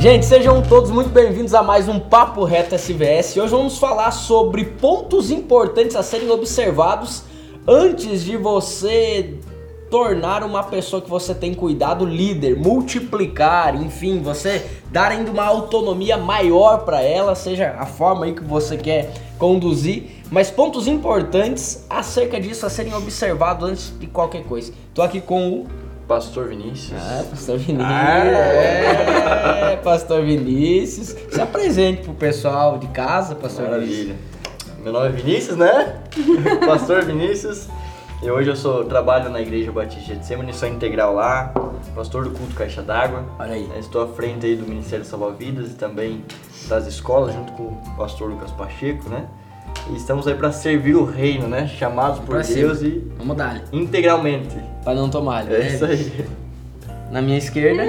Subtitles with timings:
[0.00, 3.36] Gente, sejam todos muito bem-vindos a mais um Papo Reto SVS.
[3.36, 7.22] Hoje vamos falar sobre pontos importantes a serem observados
[7.68, 9.34] antes de você
[9.90, 16.16] tornar uma pessoa que você tem cuidado líder, multiplicar, enfim, você dar ainda uma autonomia
[16.16, 22.40] maior para ela, seja a forma aí que você quer conduzir, mas pontos importantes acerca
[22.40, 24.72] disso a serem observados antes de qualquer coisa.
[24.94, 25.66] Tô aqui com o
[26.10, 27.00] Pastor Vinícius.
[27.00, 27.88] ah, Pastor Vinícius.
[27.88, 31.14] É, Pastor Vinícius.
[31.30, 34.08] Se apresente pro pessoal de casa, Pastor Vinícius.
[34.08, 34.16] Maravilha.
[34.82, 36.02] Meu nome é Vinícius, né?
[36.66, 37.68] Pastor Vinícius.
[38.24, 41.54] E hoje eu sou, trabalho na Igreja Batista de Semana, sou integral lá,
[41.94, 43.24] pastor do culto Caixa d'Água.
[43.38, 43.70] Olha aí.
[43.78, 46.24] Estou à frente aí do Ministério Salva Vidas e também
[46.68, 49.28] das escolas, junto com o pastor Lucas Pacheco, né?
[49.90, 51.66] E estamos aí para servir o reino, né?
[51.66, 52.90] Chamados por Pra Deus cima.
[52.90, 54.56] e Vamos dar integralmente.
[54.84, 55.68] Pra não tomar, É né?
[55.68, 56.24] isso aí.
[57.10, 57.84] Na minha esquerda.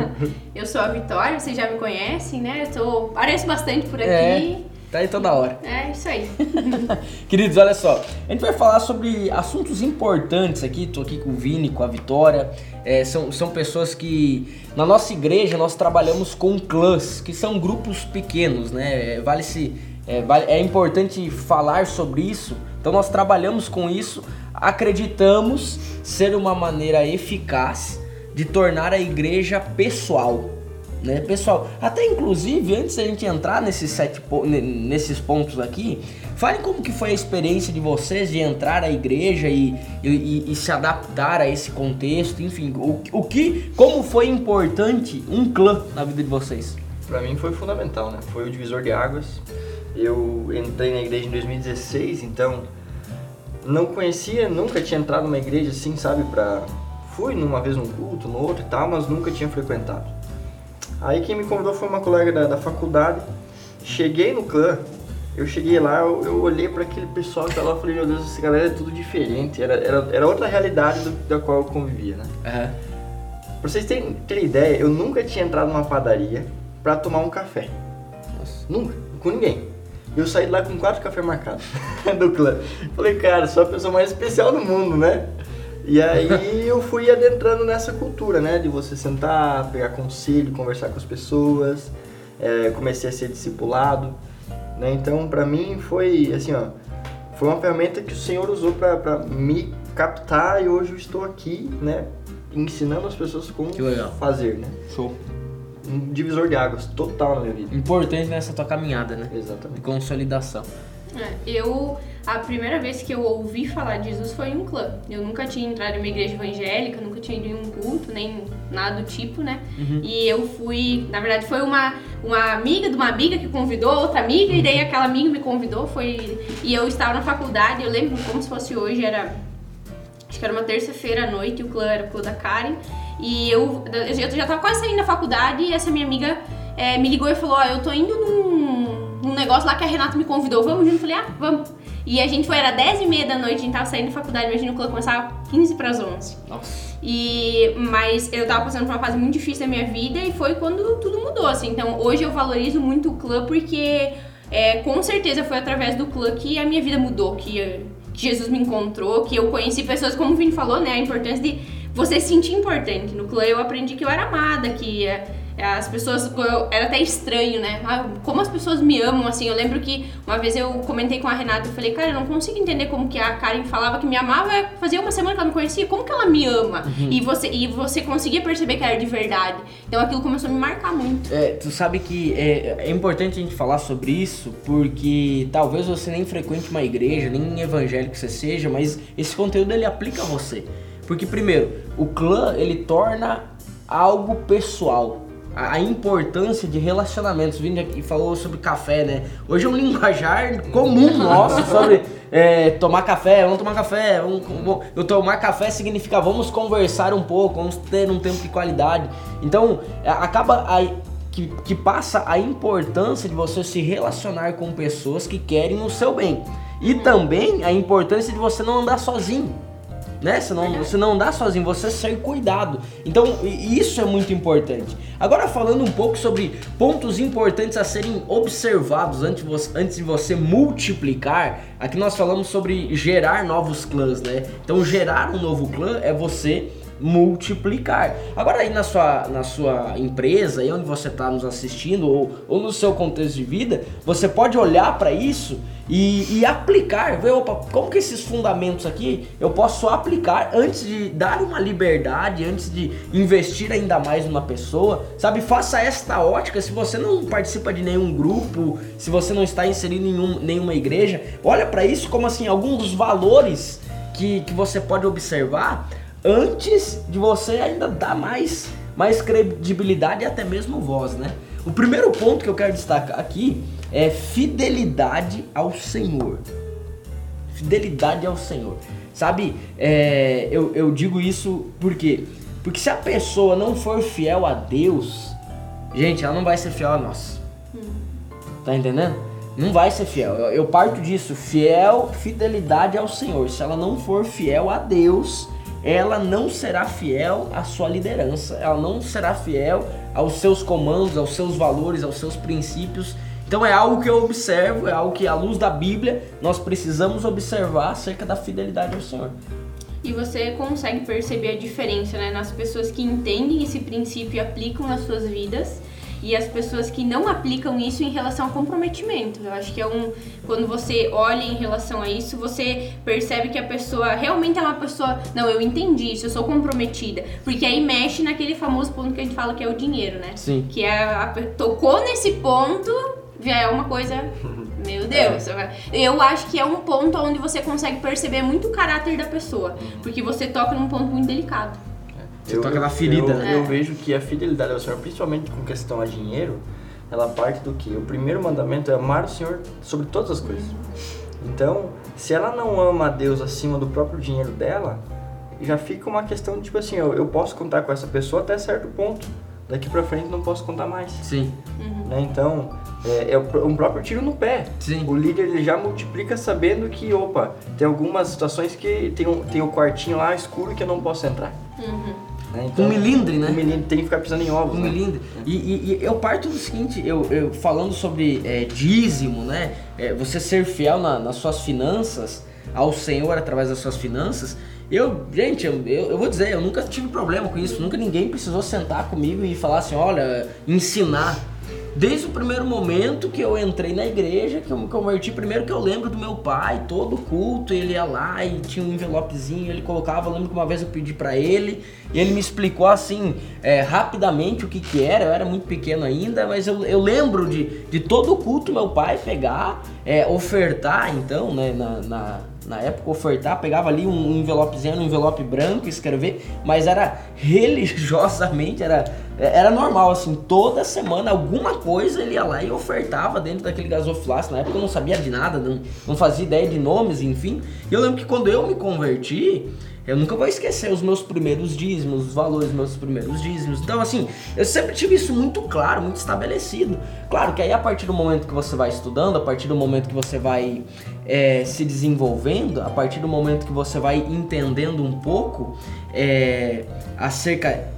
[0.54, 2.64] Eu sou a Vitória, vocês já me conhecem, né?
[2.66, 4.08] Eu sou, apareço bastante por aqui.
[4.10, 4.58] É.
[4.90, 5.58] Tá aí toda hora.
[5.62, 6.28] É, isso aí.
[7.28, 8.02] Queridos, olha só.
[8.28, 10.86] A gente vai falar sobre assuntos importantes aqui.
[10.86, 12.50] Tô aqui com o Vini, com a Vitória.
[12.84, 18.04] É, são, são pessoas que na nossa igreja nós trabalhamos com clãs, que são grupos
[18.04, 19.14] pequenos, né?
[19.16, 19.74] É, Vale se
[20.12, 20.24] é,
[20.56, 22.56] é importante falar sobre isso.
[22.80, 28.00] Então nós trabalhamos com isso, acreditamos ser uma maneira eficaz
[28.34, 30.50] de tornar a igreja pessoal,
[31.02, 31.68] né, pessoal?
[31.80, 34.20] Até inclusive, antes da gente entrar nesses sete
[34.62, 36.00] nesses pontos aqui,
[36.36, 40.54] falem como que foi a experiência de vocês de entrar à igreja e- e- e
[40.56, 46.04] se adaptar a esse contexto, enfim, o, o que, como foi importante um clã na
[46.04, 46.76] vida de vocês?
[47.06, 48.18] Para mim foi fundamental, né?
[48.32, 49.40] Foi o divisor de águas.
[49.94, 52.62] Eu entrei na igreja em 2016, então
[53.64, 56.62] não conhecia, nunca tinha entrado numa igreja assim, sabe, pra...
[57.14, 60.04] Fui numa vez num culto, no outro e tal, mas nunca tinha frequentado.
[61.00, 63.20] Aí quem me convidou foi uma colega da, da faculdade.
[63.84, 64.78] Cheguei no clã,
[65.36, 68.06] eu cheguei lá, eu, eu olhei para aquele pessoal que tava lá e falei, meu
[68.06, 69.62] Deus, essa galera é tudo diferente.
[69.62, 72.24] Era, era, era outra realidade do- da qual eu convivia, né?
[73.60, 76.46] Pra vocês terem, terem ideia, eu nunca tinha entrado numa padaria
[76.82, 77.68] pra tomar um café.
[78.38, 78.64] Nossa.
[78.70, 79.68] Nunca, com ninguém.
[80.16, 81.64] Eu saí lá com quatro cafés marcados
[82.18, 82.56] do clã.
[82.94, 85.28] Falei, cara, sou a pessoa mais especial do mundo, né?
[85.84, 88.58] E aí eu fui adentrando nessa cultura, né?
[88.58, 91.90] De você sentar, pegar conselho, conversar com as pessoas.
[92.40, 94.14] É, comecei a ser discipulado,
[94.78, 94.92] né?
[94.92, 96.70] Então, pra mim, foi assim, ó.
[97.36, 101.24] Foi uma ferramenta que o Senhor usou pra, pra me captar e hoje eu estou
[101.24, 102.06] aqui, né?
[102.52, 103.72] Ensinando as pessoas como
[104.18, 104.68] fazer, né?
[104.94, 105.14] Show.
[105.86, 107.74] Um divisor de águas total na minha vida.
[107.74, 109.28] Importante nessa tua caminhada, né?
[109.30, 109.80] De Exatamente.
[109.80, 110.62] consolidação.
[111.14, 114.98] É, eu, a primeira vez que eu ouvi falar de Jesus foi em um clã.
[115.10, 118.44] Eu nunca tinha entrado em uma igreja evangélica, nunca tinha ido em um culto, nem
[118.70, 119.60] nada do tipo, né?
[120.02, 124.20] E eu fui, na verdade, foi uma, uma amiga de uma amiga que convidou outra
[124.20, 126.38] amiga, e daí aquela amiga me convidou, foi.
[126.62, 129.34] E eu estava na faculdade, eu lembro como se fosse hoje, era
[130.26, 132.76] acho que era uma terça-feira à noite, e o clã era o clã da Karen.
[133.20, 136.38] E eu, eu já tava quase saindo da faculdade e essa minha amiga
[136.76, 139.86] eh, me ligou e falou: Ó, eu tô indo num, num negócio lá que a
[139.86, 140.96] Renata me convidou, vamos junto?
[140.96, 141.72] Eu falei: Ah, vamos.
[142.04, 144.12] E a gente foi, era 10 e meia da noite, a gente tava saindo da
[144.12, 146.36] faculdade, imagina o clã começava 15 para as 11.
[146.48, 146.98] Nossa.
[147.02, 150.56] E, mas eu tava passando por uma fase muito difícil da minha vida e foi
[150.56, 151.70] quando tudo mudou, assim.
[151.70, 154.12] Então hoje eu valorizo muito o clã porque
[154.50, 158.48] é, com certeza foi através do clã que a minha vida mudou, que, que Jesus
[158.48, 160.92] me encontrou, que eu conheci pessoas, como o Vini falou, né?
[160.92, 161.60] A importância de
[161.94, 163.14] você se sentir importante.
[163.14, 165.24] No clã eu aprendi que eu era amada, que eh,
[165.62, 166.24] as pessoas.
[166.34, 167.80] eu- era até estranho, né?
[167.84, 169.46] Ah, como as pessoas me amam, assim.
[169.46, 172.24] Eu lembro que uma vez eu comentei com a Renata e falei, cara, eu não
[172.26, 174.50] consigo entender como que a Karen falava que me amava.
[174.80, 176.84] Fazia uma semana que ela me conhecia, como que ela me ama?
[177.10, 179.58] E, você, e você conseguia perceber que era de verdade.
[179.86, 181.32] Então aquilo começou a me marcar muito.
[181.32, 186.10] É, tu sabe que é, é importante a gente falar sobre isso, porque talvez você
[186.10, 190.64] nem frequente uma igreja, nem evangélico você seja, mas esse conteúdo ele aplica a você.
[191.12, 193.44] Porque primeiro, o clã ele torna
[193.86, 195.26] algo pessoal.
[195.54, 197.58] A, importância de relacionamentos.
[197.58, 199.24] O Vini aqui falou sobre café, né?
[199.46, 204.22] Hoje é um linguajar comum nosso sobre é, tomar café, vamos tomar café.
[204.22, 208.48] Vamos, vamos- eu tomar café significa vamos conversar um pouco, vamos ter um tempo de
[208.48, 209.06] qualidade.
[209.42, 210.66] Então, acaba
[211.30, 216.14] que, que passa a importância de você se relacionar com pessoas que querem o seu
[216.14, 216.42] bem.
[216.80, 219.71] E também a importância de você não andar sozinho.
[220.22, 220.40] Né?
[220.40, 222.80] Você não, você não andar sozinho, você ser cuidado.
[223.04, 224.96] Então, isso é muito importante.
[225.18, 231.60] Agora, falando um pouco sobre pontos importantes a serem observados antes, antes de você multiplicar,
[231.78, 234.44] aqui nós falamos sobre gerar novos clãs, né?
[234.64, 236.70] Então, gerar um novo clã é você
[237.02, 238.16] multiplicar.
[238.36, 242.62] Agora aí na sua, na sua empresa, aí onde você está nos assistindo, ou, ou
[242.62, 245.58] no seu contexto de vida, você pode olhar para isso
[245.88, 251.08] e, e, aplicar, ver, opa, como que esses fundamentos aqui eu posso aplicar antes de
[251.10, 255.40] dar uma liberdade, antes de investir ainda mais numa pessoa, sabe?
[255.40, 260.06] Faça esta ótica, se você não participa de nenhum grupo, se você não está inserido
[260.06, 263.80] em um, nenhuma igreja, olha para isso como assim, alguns valores
[264.14, 265.88] que, que você pode observar
[266.24, 271.34] antes de você ainda dar mais, mais credibilidade e até mesmo voz, né?
[271.64, 276.38] O primeiro ponto que eu quero destacar aqui é fidelidade ao Senhor.
[277.54, 278.76] Fidelidade ao Senhor.
[279.14, 282.24] Sabe, é, eu, eu digo isso porque
[282.62, 285.32] porque se a pessoa não for fiel a Deus,
[285.94, 287.40] gente, ela não vai ser fiel a nós.
[288.64, 289.16] Tá entendendo?
[289.56, 290.34] Não vai ser fiel.
[290.34, 293.50] Eu, eu parto disso, fiel, fidelidade ao Senhor.
[293.50, 295.48] Se ela não for fiel a Deus,
[295.84, 301.34] ela não será fiel à sua liderança, ela não será fiel aos seus comandos, aos
[301.34, 303.16] seus valores, aos seus princípios.
[303.46, 307.24] Então é algo que eu observo, é algo que à luz da Bíblia nós precisamos
[307.24, 309.30] observar acerca da fidelidade ao Senhor.
[310.04, 314.88] E você consegue perceber a diferença né, nas pessoas que entendem esse princípio e aplicam
[314.88, 315.80] nas suas vidas
[316.22, 319.40] e as pessoas que não aplicam isso em relação ao comprometimento.
[319.42, 320.12] Eu acho que é um.
[320.46, 324.74] Quando você olha em relação a isso, você percebe que a pessoa realmente é uma
[324.74, 325.20] pessoa.
[325.34, 327.24] Não, eu entendi isso, eu sou comprometida.
[327.44, 330.32] Porque aí mexe naquele famoso ponto que a gente fala que é o dinheiro, né?
[330.36, 330.66] Sim.
[330.70, 331.02] Que é.
[331.02, 332.92] A, tocou nesse ponto,
[333.40, 334.14] já é uma coisa.
[334.84, 335.46] Meu Deus,
[335.92, 339.76] eu acho que é um ponto onde você consegue perceber muito o caráter da pessoa,
[340.02, 341.78] porque você toca num ponto muito delicado.
[342.52, 343.32] Você eu, toca na ferida.
[343.32, 343.54] Eu, né?
[343.56, 346.58] eu vejo que a fidelidade ao Senhor, principalmente com questão a dinheiro,
[347.10, 347.90] ela parte do que?
[347.96, 350.64] O primeiro mandamento é amar o Senhor sobre todas as coisas.
[351.46, 354.98] Então, se ela não ama a Deus acima do próprio dinheiro dela,
[355.60, 358.56] já fica uma questão de tipo assim, eu, eu posso contar com essa pessoa até
[358.58, 359.26] certo ponto.
[359.68, 361.10] Daqui pra frente não posso contar mais.
[361.22, 361.50] Sim.
[361.80, 362.06] Uhum.
[362.08, 362.20] Né?
[362.20, 362.70] Então,
[363.06, 364.66] é, é, um próprio tiro no pé.
[364.78, 365.06] Sim.
[365.08, 369.62] O líder ele já multiplica sabendo que, opa, tem algumas situações que tem um, tem
[369.62, 371.52] um quartinho lá escuro que eu não posso entrar.
[371.78, 372.12] Uhum.
[372.52, 372.66] Né?
[372.72, 373.48] Então, um milindre, né?
[373.48, 374.78] Um milindre tem que ficar pisando em ovos.
[374.78, 374.90] Um né?
[374.90, 375.20] milindre.
[375.46, 379.74] E, e, e, eu parto do seguinte, eu, eu falando sobre é, dízimo, né?
[379.96, 384.56] É, você ser fiel na, nas suas finanças, ao Senhor através das suas finanças.
[384.90, 387.80] Eu, gente, eu, eu, eu, vou dizer, eu nunca tive problema com isso.
[387.80, 391.38] Nunca ninguém precisou sentar comigo e falar assim, olha, ensinar
[391.94, 395.72] Desde o primeiro momento que eu entrei na igreja, que eu me converti, primeiro que
[395.72, 399.82] eu lembro do meu pai, todo culto, ele ia lá e tinha um envelopezinho, ele
[399.82, 403.34] colocava, eu lembro que uma vez eu pedi para ele, e ele me explicou assim,
[403.62, 407.46] é, rapidamente o que que era, eu era muito pequeno ainda, mas eu, eu lembro
[407.46, 413.10] de, de todo culto meu pai pegar, é, ofertar então, né, na, na na época
[413.10, 419.04] ofertar, pegava ali um envelopezinho, um envelope branco, escrever, mas era religiosamente, era,
[419.38, 424.52] era normal, assim, toda semana alguma coisa ele ia lá e ofertava dentro daquele gasofilácio.
[424.52, 427.60] Na época eu não sabia de nada, não, não fazia ideia de nomes, enfim.
[427.90, 429.66] E eu lembro que quando eu me converti,
[430.06, 433.80] eu nunca vou esquecer os meus primeiros dízimos, os valores dos meus primeiros dízimos.
[433.80, 436.98] Então, assim, eu sempre tive isso muito claro, muito estabelecido.
[437.30, 440.08] Claro que aí, a partir do momento que você vai estudando, a partir do momento
[440.08, 440.82] que você vai
[441.24, 445.78] é, se desenvolvendo, a partir do momento que você vai entendendo um pouco
[446.12, 446.84] é,
[447.16, 447.92] acerca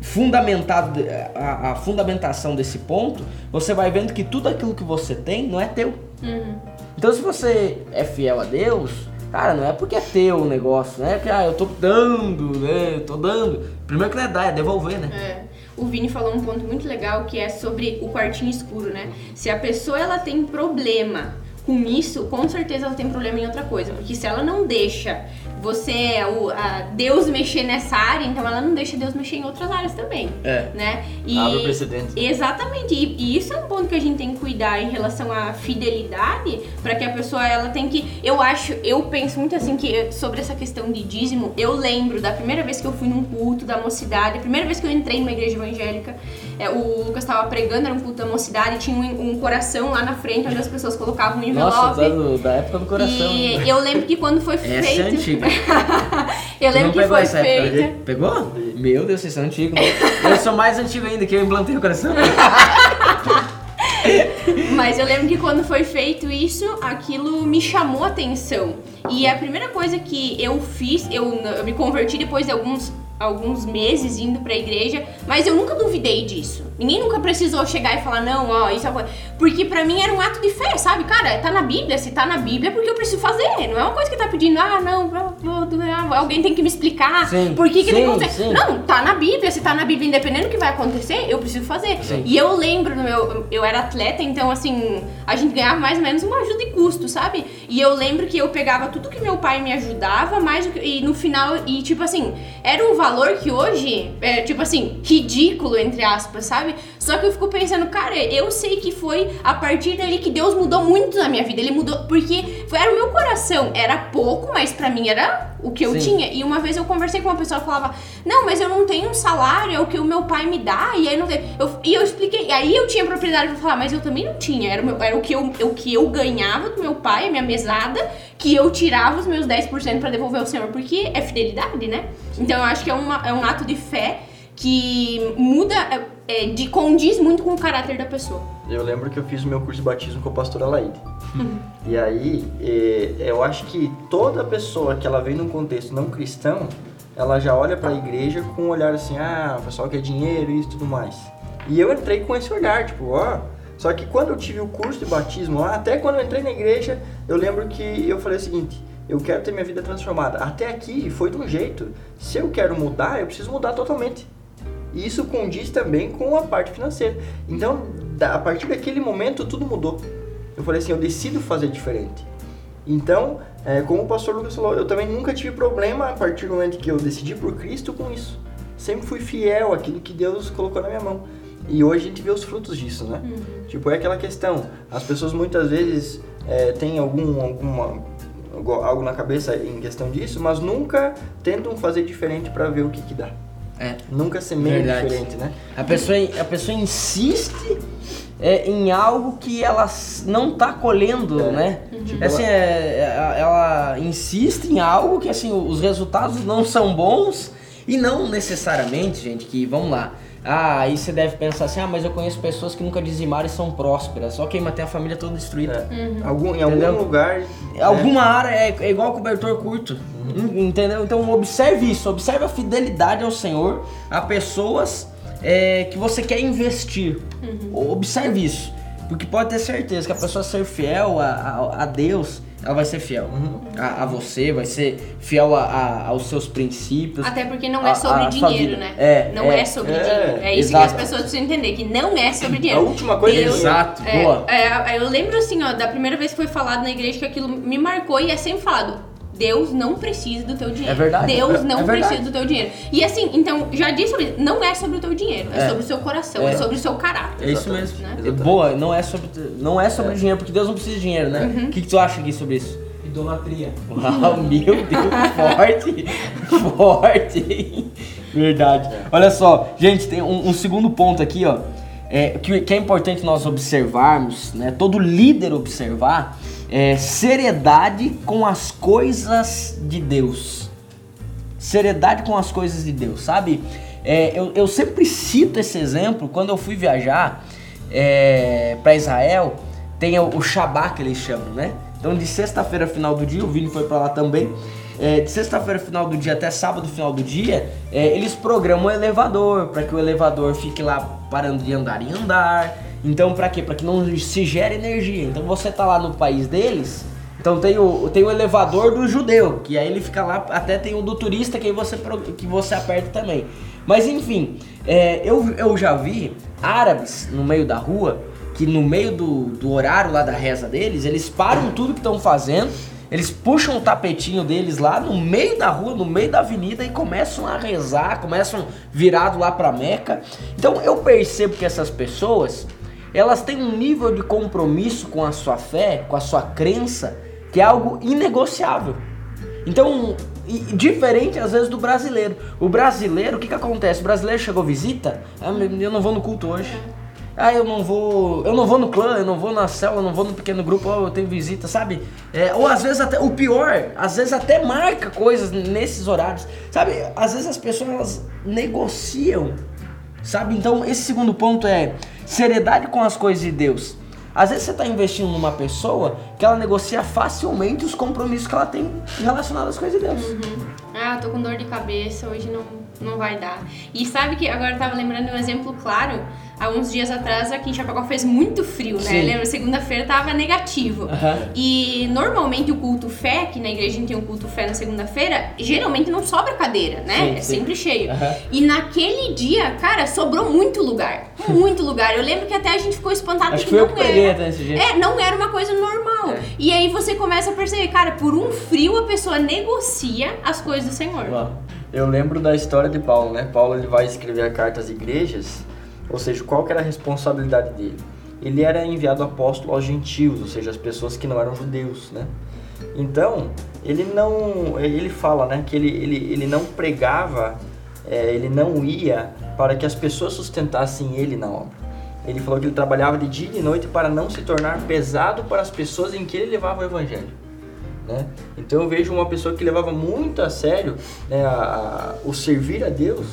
[0.00, 1.04] fundamentado
[1.34, 5.60] a, a, fundamentação desse ponto, você vai vendo que tudo aquilo que você tem não
[5.60, 5.94] é teu.
[6.22, 6.56] Uhum.
[6.96, 11.02] Então, se você é fiel a Deus, Cara, não é porque é teu o negócio,
[11.02, 12.94] não é que ah, eu tô dando, né?
[12.96, 13.68] Eu tô dando.
[13.86, 15.10] Primeiro que não é dar, é devolver, né?
[15.12, 15.48] É.
[15.76, 19.12] O Vini falou um ponto muito legal que é sobre o quartinho escuro, né?
[19.34, 23.62] Se a pessoa ela tem problema com isso, com certeza ela tem problema em outra
[23.62, 23.92] coisa.
[23.92, 25.26] Porque se ela não deixa
[25.60, 29.44] você, é o, a, Deus mexer nessa área, então ela não deixa Deus mexer em
[29.44, 30.30] outras áreas também.
[30.44, 30.68] É.
[30.74, 31.04] Né?
[31.26, 32.12] E, Abre o precedente.
[32.16, 32.94] Exatamente.
[32.94, 35.52] E, e, isso é um ponto que a gente tem que cuidar em relação à
[35.52, 38.20] fidelidade, para que a pessoa ela tem que.
[38.22, 42.32] Eu acho, eu penso muito assim que sobre essa questão de dízimo, eu lembro da
[42.32, 45.20] primeira vez que eu fui num culto da mocidade, a primeira vez que eu entrei
[45.20, 46.16] numa igreja evangélica,
[46.58, 50.02] é, o Lucas estava pregando, era um culto da mocidade, tinha um, um, coração lá
[50.02, 51.76] na frente onde as pessoas colocavam um envelope.
[51.76, 53.30] Nossa, da, da época do coração.
[53.30, 53.64] E né?
[53.66, 55.00] eu lembro que quando foi Essa feito.
[55.00, 55.46] É antiga.
[56.60, 57.98] eu lembro que foi feito.
[58.04, 58.52] Pegou?
[58.74, 59.78] Meu Deus, vocês são antigos.
[60.24, 62.12] eu sou mais antigo ainda, que eu implantei o coração.
[64.74, 68.76] Mas eu lembro que quando foi feito isso, aquilo me chamou a atenção.
[69.10, 73.64] E a primeira coisa que eu fiz, eu, eu me converti depois de alguns alguns
[73.66, 76.67] meses indo pra igreja, mas eu nunca duvidei disso.
[76.78, 79.08] Ninguém nunca precisou chegar e falar, não, ó, isso é coisa.
[79.38, 81.04] Porque pra mim era um ato de fé, sabe?
[81.04, 83.48] Cara, tá na Bíblia, se tá na Bíblia é porque eu preciso fazer.
[83.68, 85.10] Não é uma coisa que tá pedindo, ah, não,
[86.14, 88.42] alguém tem que me explicar Sim, por que, que tem que sim, acontecer.
[88.44, 88.52] sim.
[88.52, 89.50] Não, tá na Bíblia.
[89.50, 91.98] Se tá na Bíblia, independente do que vai acontecer, eu preciso fazer.
[92.04, 92.22] Sim.
[92.24, 96.04] E eu lembro, no meu, eu era atleta, então assim, a gente ganhava mais ou
[96.04, 97.44] menos uma ajuda de custo, sabe?
[97.68, 101.14] E eu lembro que eu pegava tudo que meu pai me ajudava, mais e no
[101.14, 106.46] final, e tipo assim, era um valor que hoje é, tipo assim, ridículo, entre aspas,
[106.46, 106.67] sabe?
[106.98, 110.54] Só que eu fico pensando, cara, eu sei que foi a partir dali que Deus
[110.54, 111.60] mudou muito na minha vida.
[111.60, 113.70] Ele mudou, porque foi, era o meu coração.
[113.74, 115.98] Era pouco, mas pra mim era o que eu Sim.
[115.98, 116.32] tinha.
[116.32, 117.94] E uma vez eu conversei com uma pessoa que falava,
[118.24, 120.92] não, mas eu não tenho um salário, é o que o meu pai me dá,
[120.96, 121.42] e aí não tem.
[121.58, 124.34] Eu, e eu expliquei, e aí eu tinha propriedade pra falar, mas eu também não
[124.38, 124.72] tinha.
[124.72, 127.30] Era o, meu- era o, que, eu, o que eu ganhava do meu pai, a
[127.30, 128.00] minha mesada,
[128.38, 132.06] que eu tirava os meus 10% pra devolver ao Senhor, porque é fidelidade, né?
[132.38, 134.20] Então eu acho que é, uma, é um ato de fé
[134.54, 135.74] que muda,
[136.28, 138.42] é, é, de, condiz muito com o caráter da pessoa.
[138.68, 141.00] Eu lembro que eu fiz o meu curso de batismo com a pastora Laide.
[141.86, 146.68] E aí, eh, eu acho que toda pessoa que ela vem num contexto não cristão,
[147.16, 150.60] ela já olha pra igreja com um olhar assim, ah, o pessoal quer dinheiro e
[150.60, 151.16] isso e tudo mais.
[151.66, 153.40] E eu entrei com esse olhar, tipo, ó.
[153.78, 156.50] Só que quando eu tive o curso de batismo lá, até quando eu entrei na
[156.50, 160.38] igreja, eu lembro que eu falei o seguinte, eu quero ter minha vida transformada.
[160.38, 161.88] Até aqui foi de um jeito.
[162.18, 164.26] Se eu quero mudar, eu preciso mudar totalmente.
[164.98, 167.16] E isso condiz também com a parte financeira.
[167.48, 167.82] Então,
[168.16, 170.00] da- a partir daquele momento, tudo mudou.
[170.56, 172.26] Eu falei assim, eu decido fazer diferente.
[172.86, 176.54] Então, é, como o pastor Lucas falou, eu também nunca tive problema a partir do
[176.54, 178.40] momento que eu decidi por Cristo com isso.
[178.76, 181.22] Sempre fui fiel àquilo que Deus colocou na minha mão.
[181.68, 183.20] E hoje a gente vê os frutos disso, né?
[183.68, 184.66] Tipo, é aquela questão.
[184.90, 188.02] As pessoas muitas vezes é, têm algum, alguma,
[188.54, 192.90] algo- algo na cabeça em questão disso, mas nunca tentam fazer diferente para ver o
[192.90, 193.30] que que dá.
[193.78, 193.94] É.
[194.10, 195.08] Nunca semeia Verdade.
[195.08, 195.52] diferente, né?
[195.76, 197.78] A pessoa, a pessoa insiste
[198.40, 199.88] é, em algo que ela
[200.26, 201.52] não tá colhendo, É.
[201.52, 201.78] né?
[202.04, 202.46] Tipo, Assim, é,
[203.36, 207.52] é, ela insiste em algo que assim os resultados não são bons
[207.88, 210.12] e não necessariamente, gente, que vamos lá.
[210.44, 213.48] Ah, aí você deve pensar assim, ah, mas eu conheço pessoas que nunca dizimaram e
[213.48, 214.38] são prósperas.
[214.38, 215.88] Ok, mas tem a família toda destruída.
[215.90, 216.10] É.
[216.22, 217.42] Algum, em algum lugar.
[217.80, 219.98] Alguma área é, é igual cobertor curto.
[220.26, 221.02] Hum, Entendeu?
[221.02, 225.08] Então observe isso, observe a fidelidade ao Senhor, a pessoas
[225.42, 227.18] é, que você quer investir.
[227.72, 228.72] Observe isso.
[229.08, 232.84] Porque pode ter certeza que a pessoa ser fiel a, a, a Deus, ela vai
[232.84, 233.30] ser fiel.
[233.78, 237.26] A, a você, vai ser fiel a, a- aos seus princípios.
[237.26, 238.94] Até porque não a- é sobre a dinheiro, né?
[238.98, 240.42] É, não é, é, sobre é, dinheiro.
[240.42, 240.84] É isso exato.
[240.86, 242.86] que as pessoas precisam entender, que não é sobre A dinheiro.
[242.86, 244.44] última coisa Deus- que Exato, É, boa.
[244.48, 247.48] é, eu lembro assim, ó, da primeira vez que foi falado na igreja que aquilo
[247.48, 249.07] me marcou e é sempre falado.
[249.38, 250.90] Deus não precisa do teu dinheiro.
[250.90, 251.26] É verdade.
[251.34, 252.00] Deus É- não é verdade.
[252.00, 252.70] precisa do teu dinheiro.
[252.92, 254.34] E assim, então, já disse sobre isso.
[254.38, 255.68] Não é sobre o teu dinheiro, é, É.
[255.68, 256.52] sobre o seu coração, É.
[256.52, 257.48] é, sobre o seu caráter.
[257.48, 257.98] É isso mesmo.
[258.06, 258.30] Né?
[258.32, 259.28] Boa, não é sobre,
[259.58, 260.14] não é sobre É.
[260.16, 261.66] dinheiro, porque Deus não precisa de dinheiro, né?
[261.68, 262.78] O que, que tu acha aqui sobre isso?
[263.04, 263.72] Idolatria.
[263.90, 264.48] Uau, meu
[264.84, 264.84] Deus,
[265.36, 266.04] forte,
[266.76, 267.86] forte.
[268.34, 268.88] Verdade.
[269.10, 271.58] Olha só, gente, tem um, um segundo ponto aqui, ó,
[272.10, 274.70] é, que, que é importante nós observarmos, né?
[274.70, 276.38] Todo líder observar
[276.70, 280.68] é seriedade com as coisas de Deus.
[281.58, 283.62] Seriedade com as coisas de Deus, sabe?
[284.04, 287.44] É, eu, eu sempre cito esse exemplo quando eu fui viajar
[287.90, 289.56] é, para Israel.
[289.98, 291.72] Tem o, o Shabbat que eles chamam, né?
[291.98, 294.52] Então de sexta-feira final do dia, o Vini foi para lá também.
[295.00, 298.90] É, de sexta-feira final do dia até sábado final do dia, é, eles programam o
[298.90, 302.87] elevador para que o elevador fique lá parando de andar em andar.
[303.04, 303.62] Então para quê?
[303.62, 305.24] Para que não se gere energia.
[305.24, 307.04] Então você tá lá no país deles,
[307.40, 310.94] então tem o, tem o elevador do judeu, que aí ele fica lá, até tem
[310.94, 311.96] o do turista que aí você,
[312.36, 313.46] que você aperta também.
[313.86, 318.20] Mas enfim, é, eu, eu já vi árabes no meio da rua,
[318.54, 322.18] que no meio do, do horário lá da reza deles, eles param tudo que estão
[322.18, 322.70] fazendo,
[323.10, 326.90] eles puxam o tapetinho deles lá no meio da rua, no meio da avenida e
[326.90, 330.20] começam a rezar, começam virado lá pra Meca.
[330.58, 332.66] Então eu percebo que essas pessoas,
[333.12, 337.18] elas têm um nível de compromisso com a sua fé, com a sua crença,
[337.52, 338.96] que é algo inegociável.
[339.66, 340.16] Então,
[340.74, 342.36] diferente às vezes do brasileiro.
[342.58, 344.00] O brasileiro, o que que acontece?
[344.00, 346.78] O brasileiro chegou visita, ah, eu não vou no culto hoje.
[347.40, 350.04] Ah, eu não vou, eu não vou no clã, eu não vou na célula, eu
[350.04, 352.02] não vou no pequeno grupo, oh, eu tenho visita, sabe?
[352.32, 356.94] É, ou às vezes até, o pior, às vezes até marca coisas nesses horários, sabe?
[357.14, 359.54] Às vezes as pessoas elas negociam
[360.28, 360.54] Sabe?
[360.54, 361.94] Então, esse segundo ponto é
[362.26, 363.96] seriedade com as coisas de Deus.
[364.34, 368.66] Às vezes você está investindo numa pessoa que ela negocia facilmente os compromissos que ela
[368.66, 368.92] tem
[369.22, 370.20] relacionados às coisas de Deus.
[370.94, 372.62] Ah, tô com dor de cabeça, hoje não,
[373.00, 373.62] Não vai dar.
[373.94, 376.20] E sabe que agora eu tava lembrando um exemplo claro.
[376.60, 379.02] Há uns dias atrás aqui em Chapecó fez muito frio, né?
[379.10, 379.22] Sim.
[379.22, 379.46] Lembra?
[379.46, 381.04] Segunda-feira tava negativo.
[381.04, 381.50] Aham.
[381.54, 384.74] E normalmente o culto fé, que na igreja a gente tem um culto fé na
[384.74, 387.14] segunda-feira, geralmente não sobra cadeira, né?
[387.14, 387.54] Sim, é sim.
[387.58, 388.10] sempre cheio.
[388.10, 388.34] Aham.
[388.50, 391.28] E naquele dia, cara, sobrou muito lugar.
[391.48, 392.16] Muito lugar.
[392.16, 394.50] Eu lembro que até a gente ficou espantado Acho que que não peguei era.
[394.50, 394.82] dia.
[394.82, 396.32] É, não era uma coisa normal.
[396.32, 396.40] É.
[396.58, 400.90] E aí você começa a perceber, cara, por um frio a pessoa negocia as coisas
[400.90, 401.26] do Senhor.
[401.32, 401.50] Ó,
[401.90, 403.48] Eu lembro da história de Paulo, né?
[403.50, 405.64] Paulo ele vai escrever a carta às igrejas,
[406.10, 407.96] ou seja, qual que era a responsabilidade dele?
[408.42, 412.26] Ele era enviado apóstolo aos gentios, ou seja, as pessoas que não eram judeus, né?
[412.94, 413.50] Então,
[413.82, 417.56] ele não, ele fala, né, que ele, ele, ele não pregava,
[418.06, 421.78] é, ele não ia para que as pessoas sustentassem ele na obra.
[422.26, 425.44] Ele falou que ele trabalhava de dia e de noite para não se tornar pesado
[425.44, 427.47] para as pessoas em que ele levava o evangelho
[428.08, 428.26] né?
[428.56, 430.96] Então eu vejo uma pessoa que levava muito a sério
[431.28, 433.26] né, a- a- o servir a Deus,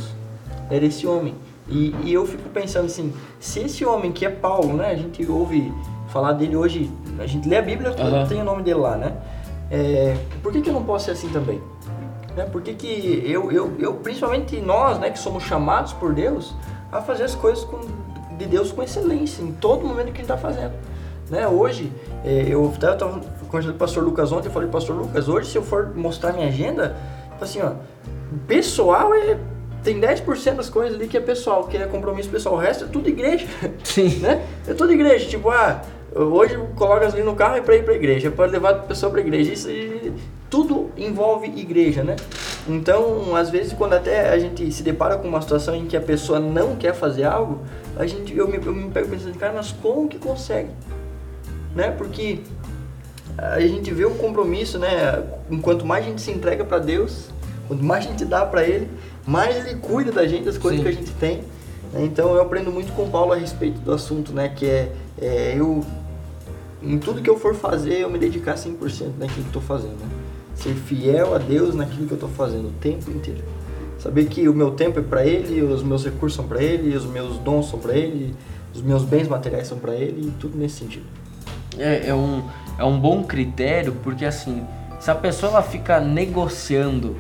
[0.70, 1.34] era esse homem.
[1.68, 4.92] E, e eu fico pensando assim, se esse homem que é Paulo, né?
[4.92, 5.74] A gente ouve
[6.10, 8.28] falar dele hoje, a gente lê a Bíblia, Aham.
[8.28, 9.14] tem o nome dele lá, né?
[9.72, 11.60] É, por que, que eu não posso ser assim também?
[12.38, 12.44] Né?
[12.46, 16.54] Por que, que eu, eu, eu, principalmente nós, né, que somos chamados por Deus,
[16.92, 17.80] a fazer as coisas com,
[18.38, 20.74] de Deus com excelência, em todo momento que a gente está fazendo.
[21.32, 21.48] Né?
[21.48, 21.92] Hoje,
[22.24, 23.20] é, eu estava
[23.56, 26.34] conversando com o pastor Lucas ontem, eu falei, pastor Lucas, hoje se eu for mostrar
[26.34, 26.96] minha agenda,
[27.32, 27.72] tipo assim, ó,
[28.48, 29.38] pessoal é.
[29.84, 32.88] Tem 10% das coisas ali que é pessoal, que é compromisso pessoal, o resto é
[32.88, 33.46] tudo igreja.
[33.84, 34.18] Sim.
[34.18, 34.44] né?
[34.68, 35.80] É tudo igreja, tipo, ah,
[36.16, 39.12] hoje coloca ali no carro e para ir para igreja, é para levar a pessoa
[39.12, 39.54] para igreja.
[39.54, 39.70] Isso
[40.50, 42.16] tudo envolve igreja, né?
[42.68, 46.02] Então, às vezes, quando até a gente se depara com uma situação em que a
[46.02, 47.60] pessoa não quer fazer algo,
[47.96, 50.72] a gente, eu, me, eu me pego pensando, cara, mas como que consegue?
[51.76, 51.92] Né?
[51.92, 52.40] Porque
[53.38, 55.24] a gente vê o compromisso, né?
[55.50, 57.30] Enquanto mais a gente se entrega para Deus,
[57.68, 58.90] quanto mais a gente dá para Ele,
[59.26, 60.84] mais Ele cuida da gente, das coisas Sim.
[60.84, 61.44] que a gente tem.
[61.92, 62.04] né?
[62.04, 64.50] Então eu aprendo muito com o Paulo a respeito do assunto, né?
[64.50, 65.84] Que é, é eu,
[66.82, 70.00] em tudo que eu for fazer, eu me dedicar 100% naquilo que estou fazendo.
[70.00, 70.10] Né?
[70.56, 73.44] Ser fiel a Deus naquilo que eu estou fazendo o tempo inteiro.
[74.00, 77.06] Saber que o meu tempo é para Ele, os meus recursos são para Ele, os
[77.06, 78.36] meus dons são para Ele,
[78.74, 81.06] os meus bens materiais são para Ele, e tudo nesse sentido.
[81.78, 82.44] É, é um,
[82.78, 84.66] é um bom critério porque assim,
[85.00, 87.18] se a pessoa ela fica negociando